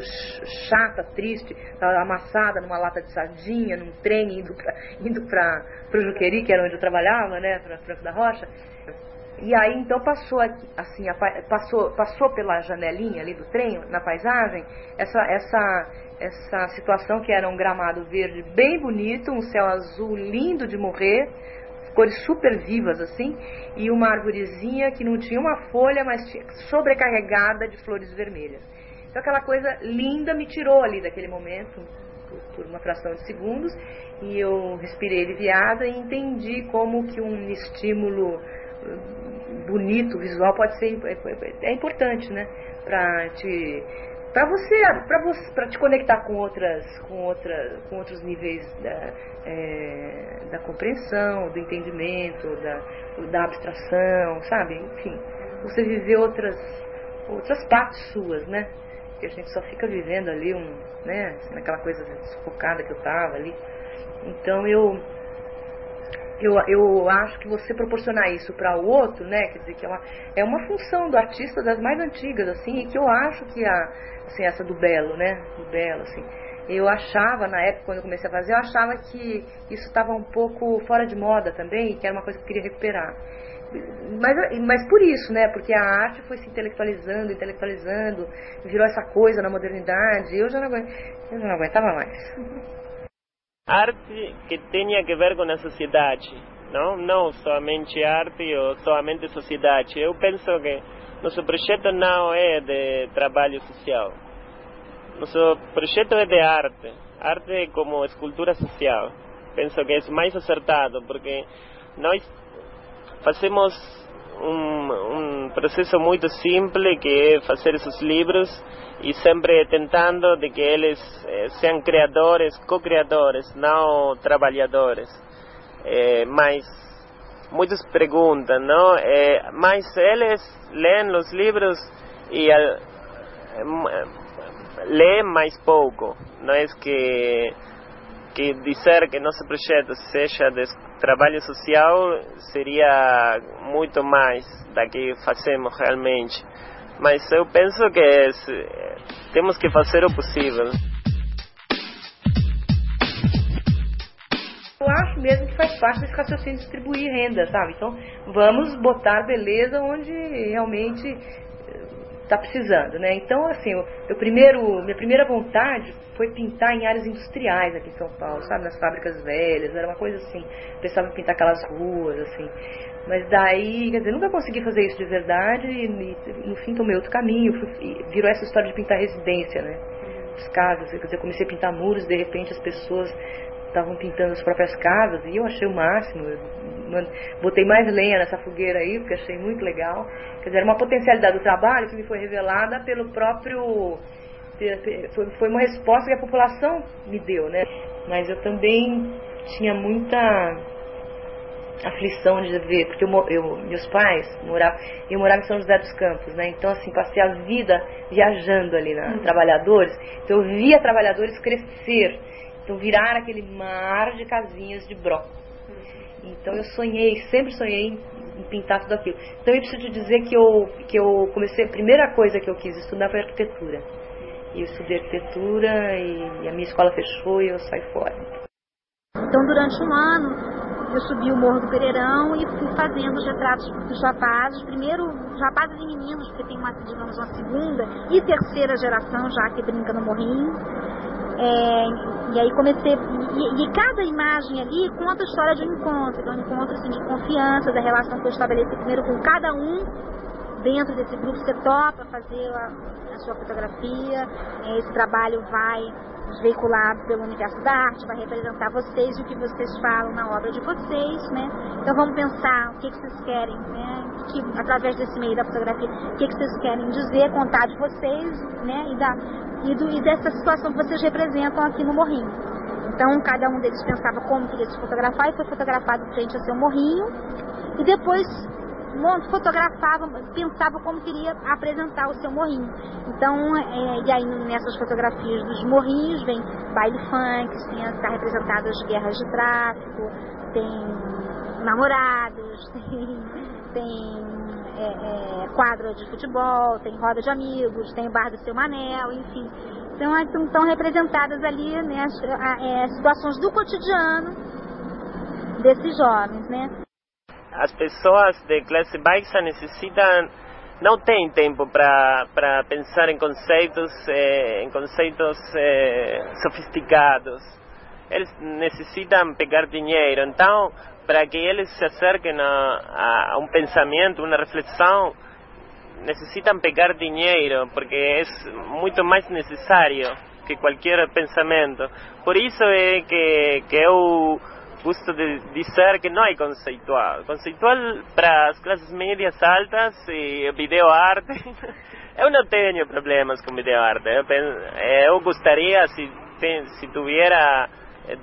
chata, 0.69 1.05
triste, 1.15 1.55
estava 1.73 2.01
amassada 2.03 2.61
numa 2.61 2.79
lata 2.79 3.01
de 3.03 3.13
sardinha, 3.13 3.77
num 3.77 3.93
trem 4.03 4.39
indo 4.39 4.55
para 4.55 4.75
indo 5.01 5.21
o 5.93 6.01
Juqueri, 6.01 6.45
que 6.45 6.53
era 6.53 6.65
onde 6.65 6.75
eu 6.75 6.81
trabalhava, 6.81 7.41
né, 7.41 7.59
para 7.61 7.79
Franco 7.79 8.03
da 8.03 8.13
Rocha. 8.13 8.47
E 9.39 9.55
aí 9.55 9.79
então 9.79 10.01
passou 10.01 10.41
assim, 10.77 11.05
passou, 11.49 11.91
passou 11.97 12.31
pela 12.35 12.61
janelinha 12.61 13.21
ali 13.21 13.35
do 13.35 13.45
trem, 13.47 13.81
na 13.91 14.01
paisagem, 14.01 14.65
essa, 14.97 15.21
essa, 15.23 15.91
essa 16.21 16.69
situação 16.69 17.21
que 17.21 17.33
era 17.33 17.49
um 17.49 17.57
gramado 17.57 18.05
verde 18.05 18.43
bem 18.55 18.81
bonito, 18.81 19.33
um 19.33 19.43
céu 19.43 19.67
azul 19.67 20.17
lindo 20.17 20.69
de 20.69 20.77
morrer, 20.77 21.29
cores 21.95 22.15
super 22.25 22.59
vivas 22.65 23.01
assim, 23.01 23.37
e 23.77 23.91
uma 23.91 24.09
arvorezinha 24.09 24.91
que 24.93 25.05
não 25.05 25.19
tinha 25.19 25.41
uma 25.41 25.57
folha, 25.71 26.05
mas 26.05 26.21
sobrecarregada 26.69 27.69
de 27.69 27.77
flores 27.85 28.13
vermelhas. 28.15 28.63
Então 29.09 29.21
aquela 29.21 29.41
coisa 29.43 29.79
linda 29.83 30.35
me 30.35 30.47
tirou 30.47 30.83
ali 30.83 31.01
daquele 31.01 31.29
momento, 31.29 31.81
por, 32.29 32.57
por 32.57 32.67
uma 32.67 32.81
fração 32.81 33.13
de 33.15 33.25
segundos, 33.27 33.73
e 34.23 34.39
eu 34.39 34.77
respirei 34.77 35.25
aliviada 35.25 35.87
e 35.87 35.99
entendi 35.99 36.63
como 36.71 37.07
que 37.07 37.21
um 37.21 37.49
estímulo 37.51 38.41
hum, 38.85 39.65
bonito, 39.67 40.19
visual, 40.19 40.55
pode 40.55 40.79
ser 40.79 40.99
é, 41.05 41.13
é, 41.13 41.71
é 41.71 41.73
importante, 41.73 42.33
né? 42.33 42.47
Para 42.85 43.31
te 43.31 43.83
para 44.35 44.47
você 44.47 44.77
para 45.07 45.23
você 45.23 45.53
para 45.55 45.69
te 45.69 45.79
conectar 45.79 46.25
com 46.27 46.35
outras 46.35 46.85
com 47.09 47.23
outra 47.23 47.81
com 47.89 47.99
outros 47.99 48.21
níveis 48.23 48.67
da, 48.83 49.13
é, 49.47 50.41
da 50.51 50.59
compreensão 50.59 51.51
do 51.51 51.59
entendimento 51.59 52.57
da, 52.57 52.83
da 53.31 53.45
abstração 53.45 54.43
sabe? 54.43 54.75
Enfim 54.75 55.19
você 55.63 55.83
viver 55.85 56.17
outras 56.17 56.57
outras 57.29 57.65
partes 57.69 58.13
suas 58.13 58.47
né? 58.49 58.69
Que 59.21 59.27
a 59.27 59.31
gente 59.31 59.49
só 59.51 59.63
fica 59.63 59.87
vivendo 59.87 60.29
ali 60.29 60.53
um 60.53 60.95
né? 61.05 61.39
Naquela 61.53 61.79
coisa 61.79 62.05
sufocada 62.33 62.83
que 62.83 62.93
eu 62.93 63.01
tava 63.03 63.37
ali. 63.37 63.55
Então 64.25 64.67
eu 64.67 65.01
eu, 66.45 66.55
eu 66.69 67.09
acho 67.09 67.39
que 67.39 67.49
você 67.49 67.75
proporcionar 67.75 68.31
isso 68.33 68.53
para 68.53 68.77
o 68.77 68.87
outro, 68.87 69.25
né, 69.25 69.41
quer 69.53 69.59
dizer 69.61 69.75
que 69.75 69.87
é 69.87 69.89
uma, 69.89 70.01
é 70.37 70.45
uma 70.45 70.67
função 70.67 71.09
do 71.09 71.17
artista 71.17 71.63
das 71.63 71.81
mais 71.81 71.99
antigas, 72.01 72.49
assim, 72.49 72.81
e 72.81 72.87
que 72.87 72.99
eu 72.99 73.09
acho 73.09 73.45
que 73.47 73.65
a, 73.65 73.89
assim, 74.27 74.45
essa 74.45 74.63
do 74.63 74.75
belo, 74.75 75.17
né, 75.17 75.43
do 75.57 75.65
belo, 75.71 76.03
assim, 76.03 76.23
eu 76.69 76.89
achava, 76.89 77.47
na 77.47 77.61
época, 77.63 77.85
quando 77.87 77.99
eu 77.99 78.03
comecei 78.03 78.29
a 78.29 78.33
fazer, 78.33 78.53
eu 78.53 78.59
achava 78.59 78.97
que 78.97 79.45
isso 79.71 79.87
estava 79.87 80.13
um 80.13 80.23
pouco 80.23 80.81
fora 80.87 81.07
de 81.07 81.17
moda 81.17 81.53
também, 81.53 81.93
e 81.93 81.97
que 81.97 82.07
era 82.07 82.15
uma 82.15 82.23
coisa 82.23 82.39
que 82.39 82.45
eu 82.45 82.49
queria 82.49 82.63
recuperar. 82.63 83.15
Mas, 84.21 84.37
mas 84.61 84.89
por 84.89 85.03
isso, 85.03 85.33
né, 85.33 85.49
porque 85.49 85.75
a 85.75 85.81
arte 85.81 86.23
foi 86.29 86.37
se 86.39 86.49
intelectualizando, 86.49 87.33
intelectualizando, 87.33 88.29
virou 88.65 88.87
essa 88.87 89.03
coisa 89.13 89.43
na 89.43 89.51
modernidade, 89.51 90.37
eu 90.39 90.49
já 90.49 90.61
não, 90.61 90.69
eu 90.77 91.41
já 91.41 91.47
não 91.47 91.55
aguentava 91.55 91.87
mais. 91.95 92.84
Arte 93.67 94.35
que 94.47 94.59
tenha 94.71 95.03
que 95.05 95.17
ver 95.17 95.35
com 95.37 95.51
a 95.51 95.57
sociedade, 95.57 96.31
não, 96.71 96.99
não 96.99 97.33
somente 97.33 98.05
arte 98.05 98.55
ou 98.55 98.77
somente 98.77 99.27
sociedade. 99.29 99.99
Eu 99.99 100.15
penso 100.17 100.61
que 100.61 100.83
nosso 101.23 101.43
projeto 101.45 101.91
não 101.91 102.35
é 102.35 102.61
de 102.61 103.09
trabalho 103.15 103.59
social. 103.63 104.13
Nosso 105.19 105.57
projeto 105.73 106.15
é 106.15 106.27
de 106.27 106.39
arte, 106.41 106.93
arte 107.19 107.71
como 107.73 108.05
escultura 108.05 108.53
social. 108.55 109.11
Penso 109.55 109.83
que 109.83 109.95
é 109.95 110.11
mais 110.11 110.37
acertado, 110.37 111.01
porque 111.07 111.47
nós 111.97 112.23
fazemos 113.23 113.73
um, 114.41 115.47
um 115.47 115.51
processo 115.51 115.99
muito 115.99 116.29
simples 116.29 116.99
que 117.01 117.37
é 117.37 117.41
fazer 117.43 117.75
esses 117.75 118.01
livros 118.01 118.49
e 119.01 119.13
sempre 119.15 119.67
tentando 119.67 120.37
de 120.37 120.51
que 120.51 120.61
eles 120.61 120.99
eh, 121.27 121.49
sejam 121.61 121.83
criadores, 121.83 122.57
co-criadores, 122.67 123.55
não 123.55 124.17
trabalhadores. 124.17 125.09
Eh, 125.85 126.25
mas 126.27 126.65
muitos 127.53 127.85
perguntam, 127.93 128.59
não? 128.61 128.97
Eh, 128.97 129.51
mas 129.53 129.85
eles 129.97 130.41
leem 130.73 131.15
os 131.17 131.33
livros 131.33 131.79
e 132.31 132.49
leem 134.87 135.23
mais 135.25 135.57
pouco. 135.65 136.17
Não 136.41 136.55
é 136.55 136.67
que 136.81 137.53
que 138.35 138.53
dizer 138.53 139.09
que 139.09 139.21
nosso 139.21 139.47
projeto 139.47 139.95
seja 140.11 140.51
de 140.51 140.65
trabalho 141.05 141.39
social 141.43 142.19
seria 142.51 143.39
muito 143.61 144.03
mais 144.03 144.43
do 144.75 144.91
que 144.91 145.15
fazemos 145.23 145.79
realmente. 145.79 146.43
Mas 146.99 147.31
eu 147.31 147.45
penso 147.45 147.91
que 147.91 148.01
é, 148.01 148.31
temos 149.35 149.59
que 149.59 149.71
fazer 149.71 150.03
o 150.03 150.15
possível. 150.15 150.71
Eu 154.81 154.89
acho 154.89 155.21
mesmo 155.21 155.47
que 155.47 155.57
faz 155.57 155.79
parte 155.79 156.01
desse 156.01 156.15
raciocínio 156.15 156.59
distribuir 156.59 157.13
renda, 157.13 157.47
sabe? 157.49 157.75
Então, 157.75 157.99
vamos 158.33 158.75
botar 158.81 159.27
beleza 159.27 159.83
onde 159.83 160.11
realmente 160.11 161.07
está 162.25 162.39
precisando, 162.39 162.99
né? 162.99 163.15
Então, 163.15 163.47
assim, 163.47 163.71
eu, 164.09 164.17
primeiro, 164.17 164.83
minha 164.83 164.97
primeira 164.97 165.25
vontade 165.25 165.95
foi 166.17 166.31
pintar 166.33 166.75
em 166.75 166.87
áreas 166.87 167.07
industriais 167.07 167.75
aqui 167.75 167.89
em 167.89 167.99
São 167.99 168.09
Paulo, 168.19 168.43
sabe? 168.45 168.65
Nas 168.65 168.79
fábricas 168.79 169.23
velhas, 169.23 169.75
era 169.75 169.87
uma 169.87 169.97
coisa 169.97 170.17
assim. 170.17 170.43
Pensava 170.81 171.09
em 171.09 171.13
pintar 171.13 171.35
aquelas 171.35 171.63
ruas, 171.71 172.19
assim. 172.21 172.49
Mas 173.07 173.29
daí, 173.29 173.91
quer 173.91 173.99
dizer, 173.99 174.13
nunca 174.13 174.31
consegui 174.31 174.63
fazer 174.65 174.87
isso 174.87 174.97
de 174.97 175.05
verdade 175.05 175.67
e, 175.67 175.85
e 175.85 176.49
no 176.49 176.57
fim 176.57 176.75
tomei 176.75 176.97
outro 176.97 177.11
caminho. 177.11 177.53
Fui, 177.61 178.03
virou 178.11 178.31
essa 178.31 178.45
história 178.45 178.69
de 178.69 178.75
pintar 178.75 178.99
residência, 178.99 179.61
né? 179.61 179.79
As 180.37 180.49
casas, 180.49 180.91
quer 180.91 181.05
dizer, 181.05 181.19
comecei 181.19 181.47
a 181.47 181.49
pintar 181.49 181.73
muros, 181.73 182.07
de 182.07 182.17
repente 182.17 182.53
as 182.53 182.61
pessoas 182.61 183.13
estavam 183.75 183.97
pintando 183.97 184.33
as 184.33 184.43
próprias 184.43 184.75
casas 184.77 185.25
e 185.27 185.37
eu 185.37 185.45
achei 185.45 185.67
o 185.67 185.75
máximo. 185.75 186.25
Botei 187.43 187.65
mais 187.65 187.93
lenha 187.93 188.19
nessa 188.19 188.39
fogueira 188.39 188.79
aí, 188.79 189.01
porque 189.01 189.15
achei 189.15 189.37
muito 189.37 189.65
legal. 189.65 190.07
Quer 190.43 190.51
dizer, 190.51 190.59
era 190.59 190.65
uma 190.65 190.77
potencialidade 190.77 191.39
do 191.39 191.43
trabalho 191.43 191.89
que 191.89 191.97
me 191.97 192.05
foi 192.05 192.19
revelada 192.19 192.81
pelo 192.85 193.11
próprio. 193.11 193.99
Foi 195.39 195.49
uma 195.49 195.61
resposta 195.61 196.07
que 196.07 196.15
a 196.15 196.21
população 196.21 196.85
me 197.07 197.19
deu, 197.19 197.49
né? 197.51 197.65
Mas 198.07 198.29
eu 198.29 198.41
também 198.43 199.13
tinha 199.57 199.75
muita 199.75 200.17
aflição 201.85 202.41
de 202.43 202.57
ver, 202.61 202.87
porque 202.87 203.05
eu, 203.05 203.29
eu, 203.29 203.57
meus 203.57 203.87
pais 203.89 204.27
moravam, 204.45 204.79
eu 205.11 205.19
morava 205.19 205.41
em 205.41 205.45
São 205.45 205.59
José 205.59 205.77
dos 205.79 205.93
Campos, 205.95 206.35
né? 206.35 206.49
Então 206.49 206.71
assim, 206.71 206.93
passei 206.93 207.21
a 207.21 207.35
vida 207.43 207.83
viajando 208.11 208.77
ali 208.77 208.95
na 208.95 209.09
uhum. 209.09 209.19
trabalhadores, 209.19 209.93
então 210.25 210.41
eu 210.41 210.45
via 210.57 210.81
trabalhadores 210.81 211.39
crescer, 211.41 212.19
então 212.65 212.79
virar 212.79 213.17
aquele 213.17 213.43
mar 213.43 214.17
de 214.17 214.25
casinhas 214.25 214.89
de 214.89 214.95
broco. 214.95 215.29
Então 216.25 216.55
eu 216.55 216.65
sonhei, 216.75 217.17
sempre 217.31 217.53
sonhei 217.53 217.99
em 218.39 218.43
pintar 218.45 218.81
tudo 218.81 218.95
aquilo. 218.95 219.17
Então 219.43 219.55
eu 219.55 219.61
preciso 219.61 219.83
te 219.83 219.91
dizer 219.91 220.23
que 220.23 220.35
eu 220.35 220.67
que 220.89 220.99
eu 220.99 221.31
comecei, 221.35 221.67
a 221.67 221.69
primeira 221.69 222.15
coisa 222.15 222.41
que 222.41 222.49
eu 222.49 222.55
quis 222.57 222.75
estudar 222.79 223.11
foi 223.11 223.21
arquitetura. 223.21 223.83
E 224.55 224.61
eu 224.61 224.65
estudei 224.65 224.99
arquitetura 224.99 225.99
e 225.99 226.49
a 226.49 226.53
minha 226.53 226.65
escola 226.65 226.91
fechou 226.93 227.43
e 227.43 227.49
eu 227.49 227.59
saí 227.59 227.83
fora. 227.93 228.15
Então 229.17 229.47
durante 229.47 229.83
um 229.83 229.93
ano 229.93 230.55
eu 230.95 231.01
subi 231.01 231.33
o 231.33 231.37
Morro 231.37 231.61
do 231.61 231.69
Pereirão 231.69 232.37
e 232.37 232.47
fui 232.47 232.69
fazendo 232.77 233.17
os 233.17 233.27
retratos 233.27 233.69
dos 233.89 234.01
rapazes, 234.03 234.63
primeiro 234.63 235.05
os 235.05 235.41
rapazes 235.41 235.77
e 235.77 235.87
meninos, 235.87 236.29
porque 236.29 236.45
tem 236.45 236.57
uma, 236.57 236.73
digamos, 236.73 237.19
uma 237.19 237.27
segunda 237.35 237.85
e 238.11 238.21
terceira 238.23 238.77
geração 238.77 239.29
já 239.31 239.51
que 239.55 239.63
brinca 239.63 239.93
no 239.93 240.03
morrinho. 240.03 240.55
É, 241.37 241.87
e 242.35 242.41
aí 242.41 242.51
comecei, 242.55 242.93
e, 242.93 243.63
e, 243.63 243.73
cada 243.73 244.03
imagem 244.05 244.61
ali 244.61 244.89
conta 244.91 245.23
a 245.23 245.27
história 245.27 245.55
de 245.57 245.69
um 245.69 245.75
encontro, 245.75 246.21
então 246.21 246.35
um 246.35 246.41
encontro 246.41 246.75
assim, 246.75 246.91
de 246.91 247.05
confiança, 247.05 247.73
da 247.73 247.81
relação 247.81 248.21
que 248.21 248.27
eu 248.27 248.31
estabeleci 248.31 248.77
primeiro 248.77 249.03
com 249.03 249.21
cada 249.21 249.53
um 249.53 249.85
dentro 250.63 250.95
desse 250.95 251.17
grupo, 251.17 251.37
você 251.37 251.53
topa 251.55 252.05
fazer 252.11 252.55
a, 252.55 252.71
a 253.15 253.19
sua 253.19 253.35
fotografia, 253.35 254.29
é, 254.65 254.79
esse 254.79 254.93
trabalho 254.93 255.43
vai 255.51 255.93
veiculado 256.41 257.01
pelo 257.07 257.23
universo 257.25 257.61
da 257.63 257.73
arte, 257.73 258.07
vai 258.07 258.17
representar 258.17 258.71
vocês 258.71 259.19
o 259.19 259.25
que 259.25 259.35
vocês 259.37 259.79
falam 259.79 260.13
na 260.13 260.29
obra 260.37 260.51
de 260.53 260.61
vocês, 260.61 261.31
né? 261.31 261.49
Então 261.81 261.95
vamos 261.95 262.15
pensar 262.15 262.73
o 262.73 262.79
que, 262.79 262.91
que 262.91 262.99
vocês 262.99 263.21
querem, 263.25 263.57
né? 263.57 264.05
Que, 264.33 264.61
através 264.61 264.97
desse 264.97 265.19
meio 265.19 265.37
da 265.37 265.45
fotografia, 265.45 265.89
o 265.89 266.17
que, 266.17 266.27
que 266.27 266.35
vocês 266.35 266.59
querem 266.59 266.89
dizer, 266.91 267.31
contar 267.33 267.67
de 267.67 267.77
vocês, 267.79 268.43
né? 268.65 268.85
E, 268.89 268.97
da, 268.97 269.17
e, 269.65 269.75
do, 269.75 269.91
e 269.91 270.03
dessa 270.03 270.31
situação 270.31 270.73
que 270.73 270.79
vocês 270.79 271.03
representam 271.03 271.65
aqui 271.65 271.85
no 271.85 271.95
Morrinho. 271.95 272.31
Então 272.95 273.21
cada 273.23 273.49
um 273.49 273.61
deles 273.61 273.83
pensava 273.83 274.21
como 274.23 274.47
queria 274.49 274.67
se 274.67 274.81
fotografar 274.81 275.29
e 275.29 275.37
foi 275.37 275.45
fotografado 275.47 276.05
frente 276.15 276.37
ao 276.37 276.43
seu 276.45 276.55
morrinho. 276.55 277.07
E 277.79 277.85
depois 277.85 278.25
fotografava, 279.31 280.09
pensava 280.35 280.79
como 280.83 281.01
queria 281.01 281.33
apresentar 281.53 282.09
o 282.09 282.15
seu 282.15 282.31
morrinho. 282.31 282.69
Então, 283.09 283.57
é, 283.57 284.01
e 284.05 284.13
aí 284.13 284.25
nessas 284.25 284.77
fotografias 284.79 285.45
dos 285.45 285.65
morrinhos 285.65 286.23
vem 286.25 286.41
baile 286.75 286.99
funk, 287.11 287.55
está 287.55 288.09
representado 288.09 288.69
as 288.69 288.83
guerras 288.87 289.17
de 289.17 289.31
tráfico, 289.31 290.11
tem 290.53 291.65
namorados, 291.65 292.71
tem, 292.91 293.23
tem 293.73 294.25
é, 294.77 295.45
é, 295.45 295.49
quadra 295.55 295.95
de 295.95 296.09
futebol, 296.11 296.79
tem 296.81 296.97
roda 296.99 297.21
de 297.21 297.31
amigos, 297.31 297.93
tem 297.95 298.11
bar 298.11 298.31
do 298.31 298.39
seu 298.39 298.55
Manel, 298.55 299.13
enfim. 299.13 299.49
Então 299.95 300.17
estão 300.19 300.65
representadas 300.65 301.43
ali 301.45 301.81
né, 301.83 302.05
as, 302.05 302.23
é, 302.23 302.89
situações 302.89 303.41
do 303.41 303.53
cotidiano 303.53 304.35
desses 305.63 305.97
jovens, 305.97 306.49
né? 306.49 306.84
As 307.55 307.73
pessoas 307.73 308.41
de 308.47 308.63
classe 308.63 308.99
baixa 308.99 309.41
necessitam 309.41 310.29
não 310.81 310.99
têm 310.99 311.31
tempo 311.31 311.67
para 311.69 312.65
pensar 312.69 313.09
em 313.09 313.19
conceitos 313.19 313.93
eh, 314.09 314.63
em 314.65 314.71
conceitos 314.71 315.39
eh, 315.57 316.33
sofisticados. 316.43 317.41
Eles 318.11 318.29
necessitam 318.41 319.35
pegar 319.35 319.67
dinheiro. 319.67 320.23
Então 320.23 320.73
para 321.07 321.27
que 321.27 321.39
eles 321.39 321.69
se 321.79 321.85
acerquem 321.85 322.39
a, 322.41 323.33
a 323.33 323.39
um 323.39 323.47
pensamento 323.49 324.23
uma 324.23 324.37
reflexão 324.37 325.13
necessitam 326.03 326.59
pegar 326.59 326.95
dinheiro 326.95 327.69
porque 327.73 327.95
é 327.95 328.23
muito 328.69 329.05
mais 329.05 329.29
necessário 329.29 330.11
que 330.47 330.57
qualquer 330.57 331.09
pensamento. 331.11 331.89
Por 332.25 332.37
isso 332.37 332.63
é 332.65 333.01
que, 333.03 333.65
que 333.69 333.77
eu 333.77 334.41
gusto 334.85 335.15
de 335.15 335.39
dizer 335.55 335.99
que 336.01 336.11
não 336.11 336.25
é 336.27 336.37
conceitual. 336.37 337.25
Conceitual 337.25 337.77
para 338.15 338.51
as 338.51 338.59
classes 338.61 338.93
médias 338.93 339.35
altas 339.43 339.97
e 340.09 340.53
video 340.53 340.87
arte. 340.89 341.33
eu 342.19 342.31
não 342.31 342.45
tenho 342.45 342.87
problemas 342.87 343.41
com 343.43 343.55
video 343.55 343.81
arte. 343.81 344.07
Eu, 344.07 344.25
eu 345.09 345.21
gostaria, 345.21 345.87
se, 345.89 346.07
se 346.79 346.87
tivesse 346.89 347.71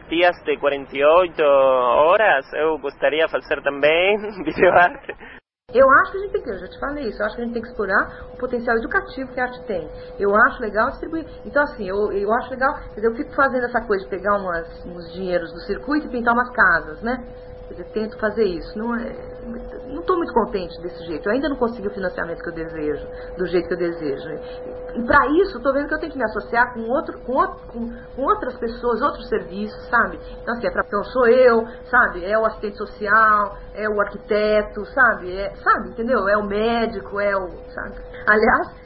dias 0.07 0.35
de 0.45 0.57
48 0.57 1.43
horas, 1.43 2.53
eu 2.53 2.77
gostaria 2.77 3.25
de 3.25 3.31
fazer 3.31 3.61
também 3.63 4.17
video 4.45 4.71
arte. 4.71 5.40
Eu 5.73 5.89
acho 5.89 6.11
que 6.11 6.17
a 6.17 6.21
gente 6.21 6.31
tem 6.33 6.43
que, 6.43 6.49
eu 6.49 6.59
já 6.59 6.67
te 6.67 6.79
falei 6.79 7.07
isso, 7.07 7.21
eu 7.21 7.25
acho 7.25 7.35
que 7.35 7.41
a 7.41 7.45
gente 7.45 7.53
tem 7.53 7.61
que 7.61 7.69
explorar 7.69 8.25
o 8.33 8.37
potencial 8.37 8.75
educativo 8.77 9.31
que 9.31 9.39
a 9.39 9.43
arte 9.43 9.63
tem. 9.65 9.89
Eu 10.19 10.35
acho 10.35 10.61
legal 10.61 10.89
distribuir. 10.89 11.25
Então, 11.45 11.63
assim, 11.63 11.87
eu, 11.87 12.11
eu 12.11 12.31
acho 12.33 12.49
legal, 12.49 12.77
dizer, 12.93 13.07
eu 13.07 13.15
fico 13.15 13.33
fazendo 13.33 13.65
essa 13.65 13.81
coisa 13.81 14.03
de 14.03 14.09
pegar 14.09 14.37
umas, 14.37 14.85
uns 14.85 15.13
dinheiros 15.13 15.51
do 15.53 15.59
circuito 15.61 16.07
e 16.07 16.09
pintar 16.09 16.33
umas 16.33 16.49
casas, 16.51 17.01
né? 17.01 17.25
Quer 17.67 17.73
dizer, 17.75 17.89
tento 17.93 18.19
fazer 18.19 18.43
isso. 18.43 18.77
Não 18.77 18.95
é, 18.95 19.30
não 19.45 20.01
estou 20.01 20.17
muito 20.17 20.33
contente 20.33 20.79
desse 20.81 21.03
jeito. 21.05 21.27
Eu 21.27 21.33
ainda 21.33 21.49
não 21.49 21.55
consegui 21.55 21.87
o 21.87 21.93
financiamento 21.93 22.41
que 22.41 22.49
eu 22.49 22.53
desejo, 22.53 23.07
do 23.37 23.45
jeito 23.47 23.67
que 23.67 23.73
eu 23.73 23.77
desejo. 23.77 24.29
E 24.95 25.03
para 25.03 25.27
isso, 25.41 25.57
estou 25.57 25.73
vendo 25.73 25.87
que 25.87 25.93
eu 25.95 25.99
tenho 25.99 26.11
que 26.11 26.17
me 26.17 26.23
associar 26.23 26.73
com, 26.73 26.81
outro, 26.81 27.19
com, 27.21 27.33
outro, 27.33 27.67
com, 27.67 27.89
com 28.15 28.21
outras 28.21 28.55
pessoas, 28.57 29.01
outros 29.01 29.27
serviços, 29.27 29.89
sabe? 29.89 30.19
Então, 30.41 30.53
assim, 30.53 30.67
é 30.67 30.71
pra, 30.71 30.83
então 30.85 31.03
sou 31.05 31.27
eu, 31.27 31.65
sabe? 31.89 32.25
É 32.25 32.37
o 32.37 32.45
assistente 32.45 32.77
social, 32.77 33.57
é 33.73 33.89
o 33.89 33.99
arquiteto, 34.01 34.85
sabe? 34.87 35.35
É, 35.35 35.53
sabe, 35.55 35.89
entendeu? 35.89 36.27
É 36.27 36.37
o 36.37 36.43
médico, 36.43 37.19
é 37.19 37.35
o. 37.35 37.49
Sabe? 37.69 37.95
Aliás, 38.27 38.81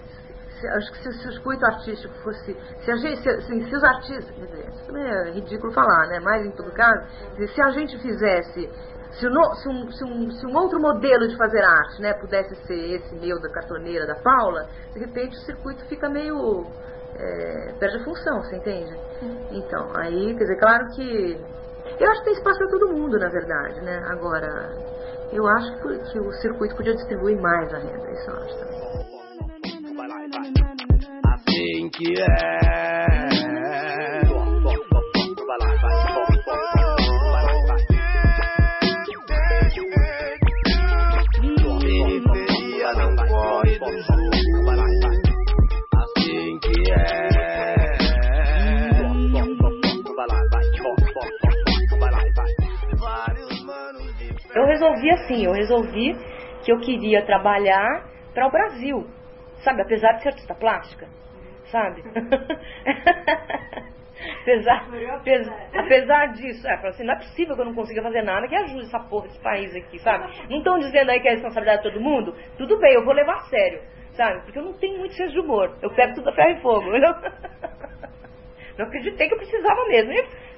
acho 0.78 0.92
que 0.92 0.98
se, 1.00 1.12
se, 1.22 1.28
o 1.28 1.32
circuito 1.34 1.66
artístico 1.66 2.14
fosse. 2.24 2.56
Se, 2.84 2.92
a 2.92 2.96
gente, 2.96 3.22
se, 3.22 3.30
assim, 3.30 3.64
se 3.66 3.76
os 3.76 3.84
artistas. 3.84 4.32
Quer 4.32 4.46
dizer, 4.46 4.70
isso 4.70 4.98
é 4.98 5.32
ridículo 5.32 5.74
falar, 5.74 6.08
né? 6.08 6.20
Mas 6.22 6.46
em 6.46 6.52
todo 6.52 6.72
caso, 6.72 7.06
se 7.54 7.62
a 7.62 7.70
gente 7.72 7.98
fizesse 8.00 8.70
se, 9.20 9.30
no, 9.30 9.56
se, 9.56 9.70
um, 9.70 9.92
se, 9.92 10.04
um, 10.04 10.32
se, 10.32 10.46
um, 10.46 10.56
outro 10.58 10.80
modelo 10.80 11.28
de 11.28 11.38
fazer 11.38 11.64
arte 11.64 12.02
né, 12.02 12.14
pudesse 12.14 12.56
ser 12.68 12.96
esse 12.96 13.16
meu 13.16 13.40
da 13.42 13.50
cartoneira 13.50 14.06
da 14.06 14.16
Paula, 14.16 14.68
de 14.94 15.00
repente 15.00 15.36
o 15.36 15.40
circuito 15.42 15.86
fica 15.86 16.10
meio. 16.10 16.66
É, 17.18 17.74
perde 17.80 17.98
a 17.98 18.04
função, 18.04 18.42
você 18.42 18.58
entende? 18.58 18.94
Então, 19.52 19.90
aí, 19.96 20.36
quer 20.36 20.44
dizer, 20.44 20.60
claro 20.60 20.86
que. 20.96 21.40
Eu 21.98 22.12
acho 22.12 22.20
que 22.22 22.26
tem 22.26 22.34
espaço 22.34 22.58
para 22.58 22.68
todo 22.68 22.94
mundo, 22.94 23.18
na 23.18 23.30
verdade, 23.30 23.80
né? 23.82 24.02
Agora, 24.10 24.70
eu 25.32 25.48
acho 25.48 25.78
que, 25.82 26.12
que 26.12 26.20
o 26.20 26.32
circuito 26.42 26.76
podia 26.76 26.94
distribuir 26.94 27.40
mais 27.40 27.74
a 27.74 27.78
renda, 27.78 28.12
isso 28.12 28.30
eu 28.30 28.36
acho 28.38 28.60
também. 28.60 28.86
Assim 31.26 31.90
que 31.90 32.22
é. 32.22 32.75
Resolvi 54.86 55.10
assim, 55.12 55.46
eu 55.46 55.52
resolvi 55.52 56.16
que 56.64 56.72
eu 56.72 56.80
queria 56.80 57.26
trabalhar 57.26 58.06
para 58.34 58.48
o 58.48 58.52
Brasil, 58.52 59.08
sabe? 59.64 59.82
Apesar 59.82 60.14
de 60.14 60.24
ser 60.24 60.30
artista 60.30 60.54
plástica, 60.56 61.08
sabe? 61.72 62.04
apesar, 64.42 64.88
apesar, 65.14 65.70
apesar 65.74 66.26
disso, 66.34 66.68
é, 66.68 66.74
assim, 66.88 67.04
não 67.04 67.14
é 67.14 67.18
possível 67.18 67.56
que 67.56 67.62
eu 67.62 67.66
não 67.66 67.74
consiga 67.74 68.02
fazer 68.02 68.22
nada 68.22 68.48
que 68.48 68.56
ajude 68.56 68.86
essa 68.86 69.00
porra 69.00 69.28
desse 69.28 69.42
país 69.42 69.76
aqui, 69.76 70.00
sabe? 70.00 70.32
Não 70.50 70.60
estão 70.60 70.80
dizendo 70.80 71.10
aí 71.10 71.20
que 71.20 71.28
é 71.28 71.32
responsabilidade 71.32 71.84
de 71.84 71.90
todo 71.90 72.02
mundo? 72.02 72.36
Tudo 72.58 72.80
bem, 72.80 72.94
eu 72.94 73.04
vou 73.06 73.14
levar 73.14 73.36
a 73.36 73.46
sério, 73.46 73.82
sabe? 74.14 74.42
Porque 74.42 74.60
eu 74.60 74.64
não 74.64 74.74
tenho 74.74 75.00
muito 75.00 75.16
senso 75.16 75.34
de 75.34 75.40
humor. 75.40 75.76
Eu 75.82 75.94
pego 75.94 76.16
tudo 76.16 76.30
a 76.30 76.34
ferro 76.34 76.58
e 76.58 76.62
fogo. 76.62 76.86
Não, 78.78 78.84
não 78.84 78.88
acreditei 78.88 79.30
que 79.30 79.34
eu 79.34 79.38
precisava 79.38 79.86
mesmo. 79.88 80.12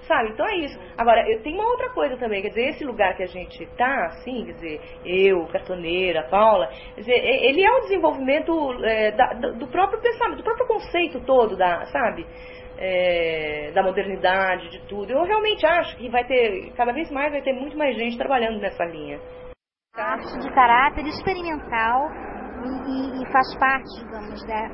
Sabe? 0.07 0.29
Então 0.29 0.47
é 0.47 0.55
isso. 0.59 0.79
Agora, 0.97 1.29
eu 1.29 1.41
tenho 1.43 1.59
uma 1.59 1.69
outra 1.69 1.89
coisa 1.89 2.15
também, 2.17 2.41
quer 2.41 2.49
dizer, 2.49 2.69
esse 2.69 2.85
lugar 2.85 3.15
que 3.15 3.23
a 3.23 3.27
gente 3.27 3.65
tá, 3.75 4.05
assim, 4.05 4.45
quer 4.45 4.53
dizer, 4.53 4.81
eu, 5.05 5.45
cartoneira, 5.47 6.23
Paula, 6.29 6.67
quer 6.95 7.01
dizer, 7.01 7.13
ele 7.13 7.61
é 7.61 7.69
o 7.69 7.81
desenvolvimento 7.81 8.73
é, 8.85 9.11
da, 9.11 9.33
do 9.33 9.67
próprio 9.67 9.99
pensamento, 9.99 10.37
do 10.37 10.43
próprio 10.43 10.67
conceito 10.67 11.19
todo, 11.25 11.57
da, 11.57 11.85
sabe? 11.87 12.25
É, 12.79 13.71
da 13.73 13.83
modernidade, 13.83 14.69
de 14.69 14.87
tudo. 14.87 15.11
Eu 15.11 15.23
realmente 15.23 15.65
acho 15.65 15.97
que 15.97 16.09
vai 16.09 16.23
ter, 16.23 16.71
cada 16.77 16.93
vez 16.93 17.11
mais 17.11 17.31
vai 17.31 17.41
ter 17.41 17.51
muito 17.51 17.77
mais 17.77 17.95
gente 17.97 18.17
trabalhando 18.17 18.59
nessa 18.59 18.85
linha. 18.85 19.19
Arte 19.95 20.39
de 20.39 20.53
caráter 20.53 21.05
experimental 21.07 22.07
e, 22.87 23.23
e 23.23 23.31
faz 23.31 23.57
parte, 23.59 23.99
digamos, 23.99 24.45
da, 24.45 24.67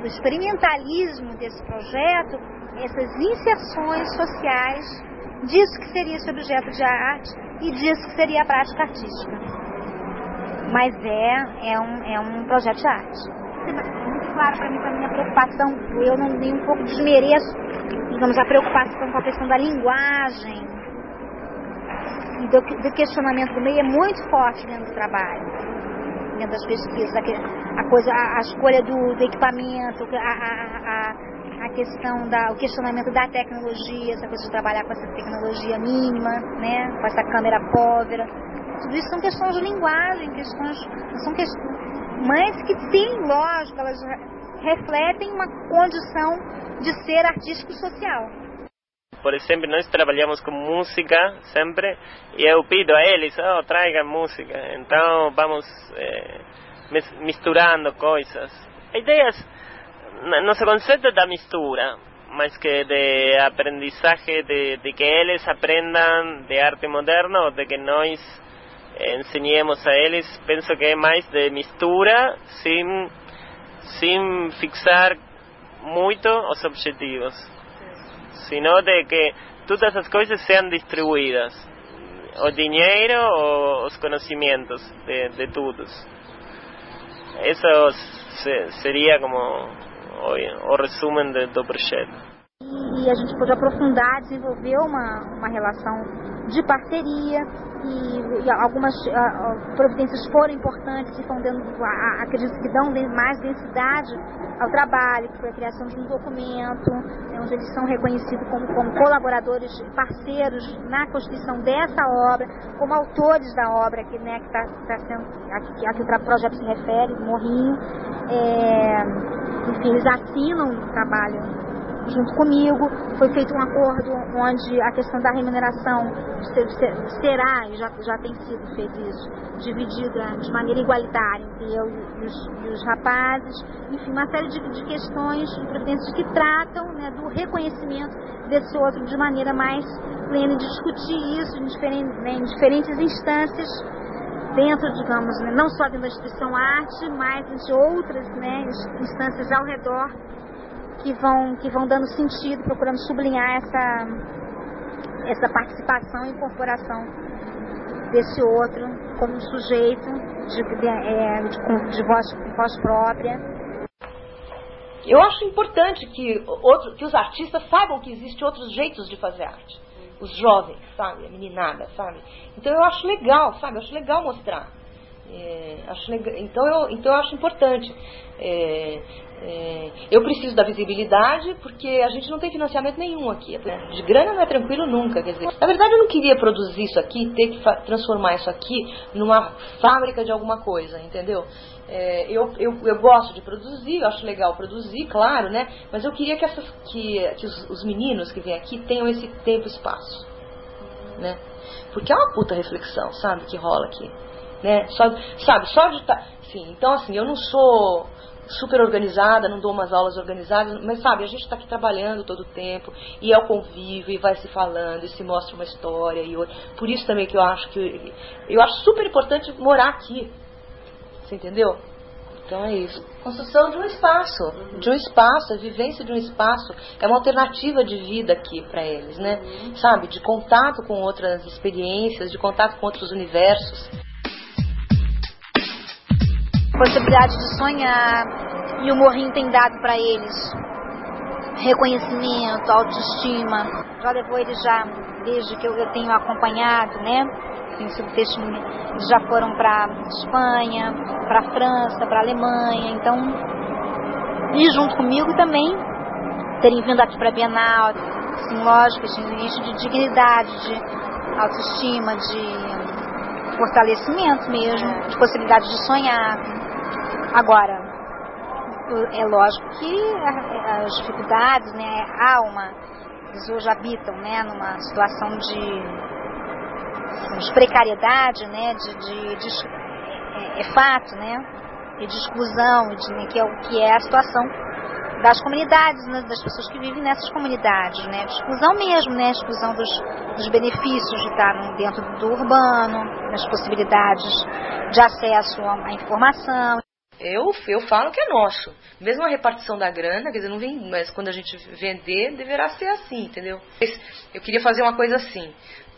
do 0.00 0.06
experimentalismo 0.06 1.36
desse 1.36 1.66
projeto 1.66 2.51
essas 2.76 3.14
inserções 3.16 4.16
sociais 4.16 5.02
disso 5.44 5.78
que 5.80 5.88
seria 5.92 6.16
esse 6.16 6.30
objeto 6.30 6.70
de 6.70 6.82
arte 6.84 7.30
e 7.60 7.70
disso 7.72 8.08
que 8.08 8.16
seria 8.16 8.42
a 8.42 8.44
prática 8.44 8.82
artística. 8.82 9.38
Mas 10.72 10.94
é, 11.04 11.72
é, 11.72 11.80
um, 11.80 12.02
é 12.04 12.20
um 12.20 12.44
projeto 12.44 12.76
de 12.76 12.88
arte. 12.88 13.30
Muito 14.06 14.32
claro 14.32 14.56
para 14.56 14.70
mim, 14.70 14.78
para 14.78 14.90
minha 14.92 15.08
preocupação, 15.08 15.68
eu 16.00 16.16
não 16.16 16.28
nem 16.38 16.54
um 16.54 16.64
pouco 16.64 16.82
desmereço, 16.84 17.56
digamos, 18.10 18.38
a 18.38 18.44
preocupação 18.44 19.12
com 19.12 19.18
a 19.18 19.22
questão 19.22 19.48
da 19.48 19.58
linguagem 19.58 20.66
e 22.42 22.48
do, 22.48 22.60
do 22.60 22.92
questionamento 22.94 23.54
do 23.54 23.60
meio 23.60 23.80
é 23.80 23.82
muito 23.82 24.22
forte 24.30 24.66
dentro 24.66 24.86
do 24.86 24.94
trabalho, 24.94 25.44
dentro 26.38 26.50
das 26.50 26.66
pesquisas, 26.66 27.14
a, 27.16 27.84
coisa, 27.88 28.10
a 28.12 28.40
escolha 28.40 28.82
do, 28.82 29.14
do 29.14 29.22
equipamento, 29.22 30.04
a, 30.16 31.10
a 31.10 31.31
a 31.62 31.68
questão 31.70 32.28
da 32.28 32.50
o 32.50 32.56
questionamento 32.56 33.12
da 33.12 33.28
tecnologia, 33.28 34.14
essa 34.14 34.26
coisa 34.26 34.44
de 34.44 34.50
trabalhar 34.50 34.84
com 34.84 34.92
essa 34.92 35.06
tecnologia 35.14 35.78
mínima, 35.78 36.40
né, 36.58 36.90
com 37.00 37.06
essa 37.06 37.22
câmera 37.30 37.60
pobre. 37.70 38.22
Tudo 38.82 38.96
isso 38.96 39.08
são 39.08 39.20
questões 39.20 39.54
de 39.54 39.62
linguagem, 39.62 40.28
questões, 40.32 40.76
são 41.22 41.32
questões, 41.34 42.26
mas 42.26 42.56
que 42.66 42.74
sim, 42.90 43.20
lógico, 43.20 43.78
elas 43.78 43.98
refletem 44.60 45.30
uma 45.32 45.46
condição 45.68 46.36
de 46.80 46.92
ser 47.04 47.24
artístico 47.24 47.72
social. 47.74 48.28
Por 49.22 49.34
exemplo, 49.34 49.68
nós 49.68 49.88
trabalhamos 49.88 50.40
com 50.40 50.50
música 50.50 51.16
sempre 51.52 51.96
e 52.36 52.44
eu 52.44 52.64
pido 52.64 52.92
a 52.92 53.02
eles, 53.06 53.36
oh, 53.38 53.62
tragam 53.62 54.04
música. 54.04 54.74
Então 54.74 55.30
vamos 55.36 55.64
eh, 55.94 56.40
misturando 57.20 57.92
coisas. 57.94 58.50
Ideias 58.92 59.36
no 60.44 60.54
se 60.54 60.64
conceito 60.64 61.10
da 61.12 61.26
mistura, 61.26 61.96
más 62.32 62.56
que 62.58 62.84
de 62.84 63.38
aprendizaje, 63.40 64.42
de, 64.42 64.92
que 64.96 65.22
ellos 65.22 65.46
aprendan 65.46 66.46
de 66.46 66.60
arte 66.60 66.88
moderno, 66.88 67.50
de 67.50 67.66
que 67.66 67.78
nós 67.78 68.20
enseñemos 68.98 69.84
a 69.86 69.94
ellos, 69.94 70.26
pienso 70.46 70.74
que 70.76 70.92
es 70.92 70.96
más 70.96 71.30
de 71.32 71.50
mistura, 71.50 72.36
sin, 72.62 73.08
sin 74.00 74.52
fixar 74.52 75.16
mucho 75.82 76.42
los 76.42 76.64
objetivos, 76.64 77.34
sino 78.48 78.80
de 78.82 79.04
que 79.06 79.32
todas 79.66 79.94
as 79.96 80.08
coisas 80.08 80.40
sean 80.46 80.70
distribuidas, 80.70 81.52
o 82.40 82.50
dinheiro 82.50 83.20
ou 83.20 83.86
os 83.86 83.96
conhecimentos 83.98 84.80
de, 85.06 85.28
de 85.30 85.48
todos. 85.48 85.90
Isso 87.44 87.90
se, 88.42 88.72
seria 88.82 89.18
como 89.18 89.91
o, 90.14 90.72
o 90.72 90.76
resumen 90.76 91.32
do, 91.32 91.46
do 91.48 91.64
projeto. 91.64 92.31
E 92.70 93.10
a 93.10 93.14
gente 93.14 93.36
pôde 93.36 93.52
aprofundar, 93.52 94.20
desenvolver 94.22 94.76
uma, 94.78 95.22
uma 95.36 95.48
relação 95.48 96.04
de 96.48 96.62
parceria 96.62 97.40
e, 97.84 98.44
e 98.44 98.50
algumas 98.50 98.94
uh, 99.06 99.76
providências 99.76 100.24
foram 100.30 100.54
importantes 100.54 101.18
e 101.18 101.22
dando, 101.42 101.62
acredito 102.20 102.52
que 102.60 102.68
dão 102.68 102.92
mais 103.14 103.40
densidade 103.40 104.14
ao 104.60 104.70
trabalho, 104.70 105.28
que 105.30 105.38
foi 105.38 105.50
a 105.50 105.52
criação 105.52 105.86
de 105.88 105.98
um 105.98 106.06
documento, 106.06 106.90
né, 107.30 107.40
onde 107.40 107.54
eles 107.54 107.74
são 107.74 107.84
reconhecidos 107.84 108.46
como, 108.48 108.66
como 108.74 108.92
colaboradores, 108.92 109.70
parceiros 109.96 110.78
na 110.88 111.06
constituição 111.08 111.60
dessa 111.62 112.06
obra, 112.32 112.46
como 112.78 112.94
autores 112.94 113.52
da 113.54 113.68
obra 113.70 114.04
que 114.04 114.18
né, 114.18 114.38
está 114.38 114.64
tá 114.86 114.98
sendo, 114.98 115.24
a, 115.50 115.90
a, 115.90 115.94
que 115.94 116.02
o 116.02 116.24
projeto 116.24 116.54
se 116.54 116.64
refere, 116.64 117.18
Morrinho. 117.18 117.76
É, 118.30 119.02
enfim, 119.70 119.90
eles 119.90 120.06
assinam 120.06 120.68
o 120.70 120.92
trabalho 120.92 121.61
junto 122.08 122.34
comigo. 122.34 122.88
Foi 123.18 123.32
feito 123.32 123.54
um 123.54 123.60
acordo 123.60 124.12
onde 124.36 124.80
a 124.80 124.92
questão 124.92 125.20
da 125.20 125.30
remuneração 125.32 126.10
será, 127.20 127.68
e 127.68 127.76
já, 127.76 127.90
já 128.00 128.18
tem 128.18 128.34
sido 128.34 128.74
feito 128.74 129.00
isso, 129.00 129.30
dividida 129.58 130.36
de 130.40 130.52
maneira 130.52 130.80
igualitária 130.80 131.44
entre 131.44 131.74
eu 131.74 131.88
e 131.88 132.26
os, 132.26 132.46
e 132.64 132.68
os 132.68 132.84
rapazes. 132.84 133.64
Enfim, 133.90 134.10
uma 134.10 134.26
série 134.26 134.48
de, 134.48 134.60
de 134.70 134.84
questões 134.84 135.48
e 135.50 136.14
que 136.14 136.24
tratam 136.34 136.92
né, 136.94 137.10
do 137.10 137.28
reconhecimento 137.28 138.16
desse 138.48 138.76
outro 138.76 139.04
de 139.04 139.16
maneira 139.16 139.52
mais 139.52 139.84
plena, 140.28 140.56
de 140.56 140.66
discutir 140.66 141.40
isso 141.40 141.56
em 141.58 141.64
diferentes, 141.66 142.16
né, 142.22 142.32
em 142.32 142.44
diferentes 142.44 142.98
instâncias 142.98 143.68
dentro, 144.54 144.92
digamos, 144.94 145.40
né, 145.40 145.50
não 145.52 145.68
só 145.70 145.84
dentro 145.84 146.02
da 146.02 146.08
instituição 146.08 146.54
arte, 146.54 147.08
mas 147.10 147.46
de 147.66 147.72
outras 147.72 148.28
né, 148.36 148.64
instâncias 149.00 149.50
ao 149.52 149.64
redor 149.64 150.10
que 151.02 151.12
vão, 151.14 151.56
que 151.56 151.70
vão 151.70 151.86
dando 151.86 152.06
sentido, 152.14 152.62
procurando 152.62 152.98
sublinhar 153.06 153.56
essa, 153.56 154.06
essa 155.26 155.52
participação 155.52 156.26
e 156.26 156.30
incorporação 156.30 157.04
desse 158.12 158.42
outro 158.42 158.86
como 159.18 159.40
sujeito 159.40 160.12
de, 160.48 160.80
de, 160.80 160.88
é, 160.88 161.42
de, 161.42 161.90
de 161.90 162.02
voz, 162.06 162.26
voz 162.56 162.80
própria. 162.80 163.38
Eu 165.06 165.20
acho 165.20 165.44
importante 165.44 166.06
que, 166.06 166.44
outro, 166.46 166.94
que 166.94 167.04
os 167.04 167.14
artistas 167.14 167.68
saibam 167.68 168.00
que 168.00 168.12
existem 168.12 168.44
outros 168.44 168.72
jeitos 168.72 169.08
de 169.08 169.16
fazer 169.16 169.44
arte. 169.44 169.80
Os 170.20 170.36
jovens, 170.36 170.78
sabe? 170.96 171.26
A 171.26 171.30
meninada, 171.30 171.88
sabe? 171.96 172.20
Então 172.56 172.72
eu 172.72 172.84
acho 172.84 173.04
legal, 173.06 173.54
sabe? 173.54 173.76
Eu 173.76 173.80
acho 173.80 173.92
legal 173.92 174.22
mostrar. 174.22 174.68
É, 175.28 175.78
acho 175.88 176.10
legal, 176.10 176.34
então, 176.36 176.66
eu, 176.66 176.90
então 176.90 177.12
eu 177.12 177.18
acho 177.18 177.34
importante. 177.34 177.92
É, 178.38 179.02
é, 179.44 179.90
eu 180.08 180.22
preciso 180.22 180.54
da 180.54 180.62
visibilidade 180.62 181.56
porque 181.62 181.88
a 181.88 182.08
gente 182.10 182.30
não 182.30 182.38
tem 182.38 182.52
financiamento 182.52 182.96
nenhum 182.96 183.28
aqui. 183.28 183.58
De 183.58 184.02
grana 184.02 184.34
não 184.34 184.40
é 184.40 184.46
tranquilo 184.46 184.86
nunca. 184.86 185.20
Quer 185.20 185.32
dizer, 185.32 185.48
na 185.60 185.66
verdade, 185.66 185.92
eu 185.92 185.98
não 185.98 186.06
queria 186.06 186.36
produzir 186.36 186.84
isso 186.84 186.98
aqui, 187.00 187.28
ter 187.34 187.48
que 187.48 187.84
transformar 187.84 188.36
isso 188.36 188.48
aqui 188.48 188.84
numa 189.12 189.50
fábrica 189.80 190.24
de 190.24 190.30
alguma 190.30 190.62
coisa, 190.62 191.00
entendeu? 191.00 191.44
É, 191.88 192.30
eu, 192.30 192.54
eu, 192.56 192.78
eu 192.84 193.00
gosto 193.00 193.34
de 193.34 193.40
produzir, 193.40 194.00
eu 194.00 194.06
acho 194.06 194.24
legal 194.24 194.54
produzir, 194.54 195.06
claro, 195.06 195.50
né? 195.50 195.66
Mas 195.90 196.04
eu 196.04 196.12
queria 196.12 196.36
que, 196.36 196.44
essas, 196.44 196.70
que, 196.92 197.28
que 197.36 197.46
os, 197.46 197.68
os 197.68 197.84
meninos 197.84 198.30
que 198.30 198.40
vêm 198.40 198.54
aqui 198.54 198.78
tenham 198.86 199.08
esse 199.08 199.26
tempo 199.44 199.64
e 199.64 199.70
espaço, 199.70 200.24
né? 201.18 201.36
Porque 201.92 202.12
é 202.12 202.16
uma 202.16 202.32
puta 202.32 202.54
reflexão, 202.54 203.12
sabe, 203.14 203.44
que 203.46 203.56
rola 203.56 203.86
aqui, 203.86 204.08
né? 204.62 204.86
Só, 204.90 205.10
sabe, 205.38 205.68
só 205.70 205.88
de 205.88 205.96
estar... 205.96 206.16
Tá, 206.16 206.26
sim, 206.44 206.70
então 206.70 206.92
assim, 206.92 207.16
eu 207.16 207.24
não 207.24 207.34
sou 207.34 208.06
super 208.46 208.80
organizada, 208.80 209.48
não 209.48 209.60
dou 209.60 209.72
umas 209.72 209.92
aulas 209.92 210.16
organizadas, 210.16 210.82
mas 210.84 211.00
sabe, 211.00 211.24
a 211.24 211.26
gente 211.26 211.42
está 211.42 211.56
aqui 211.56 211.66
trabalhando 211.66 212.24
todo 212.24 212.40
o 212.40 212.44
tempo, 212.54 212.92
e 213.20 213.32
é 213.32 213.38
o 213.38 213.46
convívio, 213.46 214.14
e 214.14 214.18
vai 214.18 214.36
se 214.36 214.48
falando, 214.48 215.04
e 215.04 215.08
se 215.08 215.22
mostra 215.22 215.54
uma 215.54 215.64
história 215.64 216.22
e 216.22 216.36
outra. 216.36 216.54
Por 216.76 216.88
isso 216.88 217.06
também 217.06 217.26
que 217.26 217.36
eu 217.36 217.42
acho 217.42 217.68
que 217.70 218.12
eu 218.48 218.60
acho 218.60 218.84
super 218.84 219.06
importante 219.06 219.52
morar 219.52 219.90
aqui. 219.90 220.30
Você 221.22 221.36
entendeu? 221.36 221.78
Então 222.44 222.64
é 222.64 222.74
isso. 222.74 223.02
Construção 223.22 223.70
de 223.70 223.78
um 223.78 223.84
espaço, 223.84 224.42
de 224.78 224.90
um 224.90 224.92
espaço, 224.92 225.54
a 225.54 225.56
vivência 225.56 226.04
de 226.04 226.12
um 226.12 226.16
espaço 226.16 226.74
é 227.00 227.06
uma 227.06 227.16
alternativa 227.16 227.84
de 227.84 227.96
vida 227.96 228.32
aqui 228.32 228.60
para 228.62 228.84
eles, 228.84 229.16
né? 229.16 229.40
Sabe, 229.76 230.08
de 230.08 230.20
contato 230.20 230.82
com 230.86 231.00
outras 231.00 231.46
experiências, 231.46 232.30
de 232.30 232.38
contato 232.38 232.78
com 232.78 232.86
outros 232.86 233.10
universos 233.10 233.88
possibilidade 236.82 237.36
de 237.36 237.56
sonhar 237.58 238.26
e 238.82 238.90
o 238.90 238.96
morrinho 238.96 239.32
tem 239.32 239.48
dado 239.50 239.78
para 239.80 239.96
eles 239.96 240.52
reconhecimento, 241.62 242.70
autoestima. 242.70 243.84
Já 244.02 244.10
levou 244.10 244.36
eles 244.38 244.60
já, 244.62 244.84
desde 245.24 245.54
que 245.56 245.66
eu, 245.66 245.74
eu 245.76 245.92
tenho 245.92 246.10
acompanhado, 246.10 246.98
né? 247.02 247.24
Tenho 247.78 247.90
sido. 247.90 248.08
Eles 248.16 249.08
já 249.08 249.20
foram 249.28 249.54
para 249.54 249.88
Espanha, 250.08 250.92
para 251.28 251.42
França, 251.52 252.06
para 252.06 252.20
Alemanha. 252.20 252.92
Então, 252.92 253.16
e 254.54 254.70
junto 254.72 254.96
comigo 254.96 255.32
também, 255.36 255.76
terem 256.62 256.82
vindo 256.82 257.00
aqui 257.00 257.16
para 257.16 257.30
Bienal, 257.30 257.90
assim, 258.34 258.62
lógico, 258.62 259.06
de 259.06 259.62
de 259.62 259.78
dignidade, 259.78 260.50
de 260.66 260.74
autoestima, 261.38 262.16
de 262.16 263.56
fortalecimento 263.56 264.50
mesmo, 264.50 265.08
de 265.08 265.16
possibilidade 265.16 265.68
de 265.68 265.86
sonhar, 265.86 266.61
Agora, 267.34 267.80
é 269.12 269.24
lógico 269.24 269.68
que 269.78 270.14
as 270.66 270.98
dificuldades, 270.98 271.72
né, 271.72 272.04
há 272.20 272.42
uma, 272.42 272.70
eles 273.30 273.48
hoje 273.48 273.70
habitam, 273.70 274.14
né, 274.18 274.42
numa 274.42 274.78
situação 274.80 275.38
de, 275.38 275.82
assim, 277.10 277.38
de 277.38 277.54
precariedade, 277.54 278.46
né, 278.48 278.74
de, 278.74 278.94
de, 278.98 279.36
de 279.36 279.48
é, 280.34 280.60
é, 280.60 280.64
fato, 280.74 281.16
né, 281.16 281.38
e 282.00 282.06
de 282.06 282.16
exclusão, 282.18 282.94
de, 282.94 283.14
né, 283.14 283.26
que, 283.28 283.40
é, 283.40 283.56
que 283.62 283.80
é 283.80 283.96
a 283.96 284.00
situação 284.00 284.42
das 285.22 285.40
comunidades, 285.40 286.06
né, 286.08 286.20
das 286.28 286.42
pessoas 286.42 286.68
que 286.70 286.78
vivem 286.80 287.02
nessas 287.02 287.30
comunidades, 287.30 288.04
né, 288.08 288.26
de 288.26 288.32
exclusão 288.32 288.74
mesmo, 288.74 289.14
né, 289.14 289.30
exclusão 289.30 289.74
dos, 289.74 289.88
dos 290.36 290.48
benefícios 290.50 291.22
de 291.22 291.28
estar 291.30 291.54
dentro 291.76 292.02
do 292.18 292.26
urbano, 292.26 293.30
das 293.30 293.46
possibilidades 293.46 294.44
de 294.90 295.00
acesso 295.00 295.62
à 295.62 295.92
informação. 295.92 296.82
Eu, 297.20 297.52
eu 297.68 297.80
falo 297.82 298.10
que 298.10 298.20
é 298.20 298.28
nosso. 298.28 298.74
Mesmo 299.00 299.24
a 299.24 299.28
repartição 299.28 299.78
da 299.78 299.90
grana, 299.90 300.30
quer 300.32 300.38
dizer, 300.38 300.48
não 300.48 300.58
vem, 300.58 300.90
mas 300.90 301.10
quando 301.10 301.28
a 301.28 301.32
gente 301.32 301.56
vender, 301.76 302.36
deverá 302.36 302.70
ser 302.70 302.86
assim, 302.86 303.26
entendeu? 303.26 303.60
Eu 304.34 304.40
queria 304.40 304.60
fazer 304.60 304.82
uma 304.82 304.96
coisa 304.96 305.16
assim: 305.16 305.54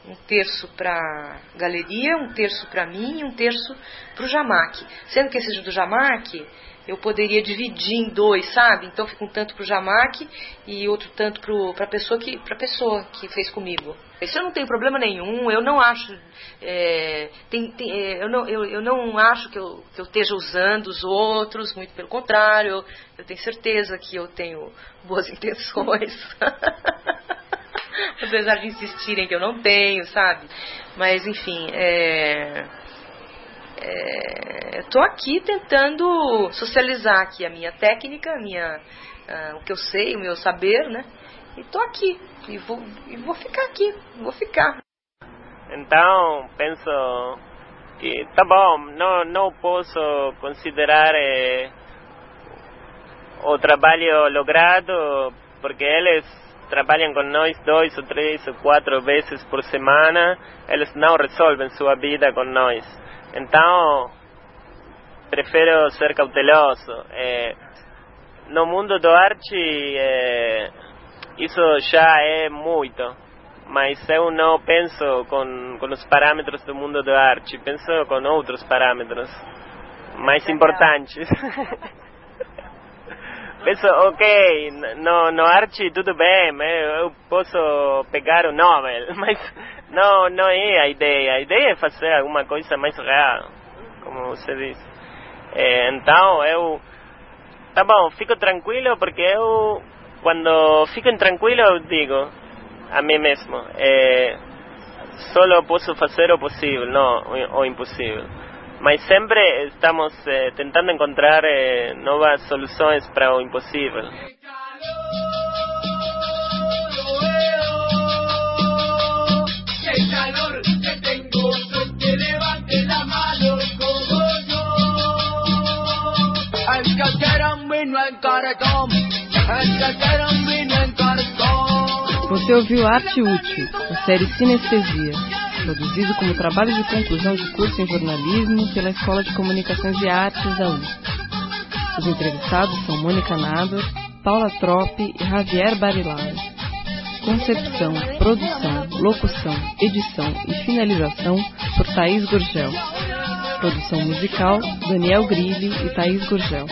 um 0.06 0.14
terço 0.26 0.68
para 0.76 1.40
galeria, 1.56 2.16
um 2.16 2.32
terço 2.34 2.66
para 2.68 2.86
mim 2.86 3.20
e 3.20 3.24
um 3.24 3.32
terço 3.32 3.74
para 4.14 4.24
o 4.24 4.28
Jamac. 4.28 4.86
Sendo 5.06 5.30
que 5.30 5.38
esse 5.38 5.60
do 5.62 5.70
Jamac 5.70 6.46
eu 6.86 6.98
poderia 6.98 7.42
dividir 7.42 7.96
em 7.96 8.10
dois, 8.10 8.52
sabe? 8.52 8.86
Então 8.86 9.06
fica 9.06 9.24
um 9.24 9.28
tanto 9.28 9.54
pro 9.54 9.64
Jamac 9.64 10.28
e 10.66 10.86
outro 10.88 11.08
tanto 11.16 11.40
para 11.74 11.84
a 11.86 11.88
pessoa 11.88 12.20
que 12.20 12.38
para 12.38 12.56
pessoa 12.56 13.04
que 13.12 13.28
fez 13.28 13.50
comigo. 13.50 13.96
Isso 14.20 14.38
eu 14.38 14.44
não 14.44 14.52
tenho 14.52 14.66
problema 14.66 14.98
nenhum. 14.98 15.50
Eu 15.50 15.60
não 15.60 15.80
acho 15.80 16.18
é, 16.62 17.30
tem, 17.50 17.70
tem, 17.72 17.90
é, 17.90 18.22
eu, 18.22 18.28
não, 18.28 18.48
eu, 18.48 18.64
eu 18.64 18.80
não 18.80 19.18
acho 19.18 19.50
que 19.50 19.58
eu, 19.58 19.84
que 19.94 20.00
eu 20.00 20.04
esteja 20.04 20.34
usando 20.34 20.86
os 20.86 21.02
outros. 21.04 21.74
Muito 21.74 21.92
pelo 21.94 22.08
contrário. 22.08 22.84
Eu, 23.18 23.24
tenho 23.24 23.40
certeza 23.40 23.98
que 23.98 24.16
eu 24.16 24.28
tenho 24.28 24.72
boas 25.04 25.28
intenções. 25.32 26.12
Apesar 28.22 28.56
de 28.56 28.68
insistirem 28.68 29.28
que 29.28 29.34
eu 29.34 29.40
não 29.40 29.60
tenho, 29.60 30.04
sabe? 30.06 30.46
Mas 30.96 31.26
enfim, 31.26 31.68
é 31.72 32.64
estou 34.78 35.02
é, 35.02 35.06
aqui 35.06 35.40
tentando 35.40 36.50
socializar 36.52 37.20
aqui 37.20 37.44
a 37.44 37.50
minha 37.50 37.72
técnica, 37.72 38.30
a 38.32 38.38
minha, 38.38 38.78
uh, 38.78 39.56
o 39.56 39.64
que 39.64 39.72
eu 39.72 39.76
sei, 39.76 40.16
o 40.16 40.20
meu 40.20 40.36
saber, 40.36 40.88
né? 40.88 41.04
E 41.56 41.60
estou 41.60 41.80
aqui 41.82 42.20
e 42.48 42.58
vou, 42.58 42.78
e 43.06 43.16
vou 43.16 43.34
ficar 43.34 43.62
aqui, 43.66 43.94
vou 44.22 44.32
ficar. 44.32 44.78
Então 45.70 46.48
penso 46.56 47.38
que 47.98 48.26
tá 48.34 48.44
bom, 48.44 48.78
não 48.96 49.24
não 49.24 49.52
posso 49.52 50.34
considerar 50.40 51.14
eh, 51.14 51.70
o 53.44 53.58
trabalho 53.58 54.28
logrado 54.30 55.32
porque 55.60 55.84
eles 55.84 56.24
trabalham 56.68 57.12
com 57.14 57.22
nós 57.22 57.58
dois 57.64 57.96
ou 57.96 58.04
três 58.04 58.46
ou 58.46 58.54
quatro 58.54 59.00
vezes 59.02 59.42
por 59.44 59.62
semana, 59.64 60.36
eles 60.68 60.92
não 60.94 61.16
resolvem 61.16 61.70
sua 61.70 61.94
vida 61.94 62.32
com 62.32 62.44
nós. 62.44 62.84
Então, 63.34 64.10
prefiro 65.30 65.90
ser 65.90 66.14
cauteloso. 66.14 67.04
É, 67.10 67.54
no 68.48 68.66
mundo 68.66 68.98
do 68.98 69.08
arte, 69.08 69.96
é, 69.96 70.70
isso 71.38 71.60
já 71.90 72.20
é 72.20 72.48
muito, 72.48 73.02
mas 73.66 74.08
eu 74.08 74.30
não 74.30 74.60
penso 74.60 75.24
com, 75.28 75.78
com 75.78 75.86
os 75.86 76.04
parâmetros 76.06 76.62
do 76.64 76.74
mundo 76.74 77.02
do 77.02 77.12
arte, 77.12 77.58
penso 77.58 78.06
com 78.06 78.22
outros 78.28 78.62
parâmetros 78.64 79.28
mais 80.16 80.48
importantes. 80.48 81.28
penso, 83.64 83.86
ok, 83.86 84.70
no, 84.96 85.32
no 85.32 85.44
arte 85.44 85.90
tudo 85.92 86.14
bem, 86.14 86.52
eu 87.00 87.12
posso 87.28 88.06
pegar 88.12 88.46
o 88.46 88.52
Nobel, 88.52 89.14
mas 89.16 89.38
não, 89.90 90.28
não 90.30 90.48
é 90.48 90.80
a 90.80 90.88
ideia. 90.88 91.34
A 91.34 91.40
ideia 91.40 91.72
é 91.72 91.76
fazer 91.76 92.12
alguma 92.12 92.44
coisa 92.44 92.76
mais 92.76 92.96
real, 92.96 93.48
como 94.02 94.28
você 94.28 94.54
disse. 94.54 94.94
É, 95.54 95.90
então 95.90 96.44
eu, 96.44 96.80
tá 97.74 97.84
bom, 97.84 98.10
fico 98.10 98.36
tranquilo 98.36 98.96
porque 98.98 99.22
eu, 99.22 99.82
quando 100.24 100.86
fico 100.94 101.14
tranquilo, 101.18 101.60
eu 101.60 101.78
digo 101.80 102.28
a 102.90 103.02
mim 103.02 103.18
mesmo, 103.18 103.56
é, 103.76 104.38
só 105.32 105.44
posso 105.64 105.94
fazer 105.96 106.32
o 106.32 106.38
possível, 106.38 106.86
não 106.86 107.22
o 107.58 107.64
impossível. 107.64 108.24
Mas 108.80 109.00
sempre 109.06 109.40
estamos 109.66 110.12
eh, 110.26 110.50
tentando 110.56 110.90
encontrar 110.90 111.44
eh, 111.44 111.94
novas 111.94 112.42
para 113.14 113.34
o 113.34 113.40
impossível. 113.40 114.04
Você 132.28 132.54
ouviu 132.54 132.86
Arte 132.86 133.20
Útil, 133.20 133.68
a 133.90 134.04
série 134.06 134.26
Sinestesia, 134.34 135.12
produzido 135.64 136.14
como 136.14 136.34
trabalho 136.34 136.74
de 136.74 136.82
conclusão 136.84 137.36
de 137.36 137.50
curso 137.52 137.82
em 137.82 137.86
jornalismo 137.86 138.72
pela 138.72 138.90
Escola 138.90 139.22
de 139.22 139.34
Comunicações 139.34 140.00
e 140.00 140.08
Artes 140.08 140.58
da 140.58 140.68
USP. 140.68 140.98
Os 141.98 142.06
entrevistados 142.06 142.86
são 142.86 143.02
Mônica 143.02 143.36
Nador, 143.36 143.84
Paula 144.22 144.50
Troppe 144.58 145.14
e 145.20 145.24
Javier 145.24 145.76
Barilaro. 145.76 146.36
Concepção, 147.24 147.92
produção, 148.18 148.88
locução, 149.00 149.56
edição 149.80 150.32
e 150.48 150.54
finalização 150.64 151.36
por 151.76 151.86
Thaís 151.94 152.24
Gurgel. 152.30 152.72
Produção 153.60 154.00
musical, 154.06 154.58
Daniel 154.88 155.26
Grilli 155.26 155.70
e 155.86 155.94
Thaís 155.94 156.26
Gurgel. 156.28 156.66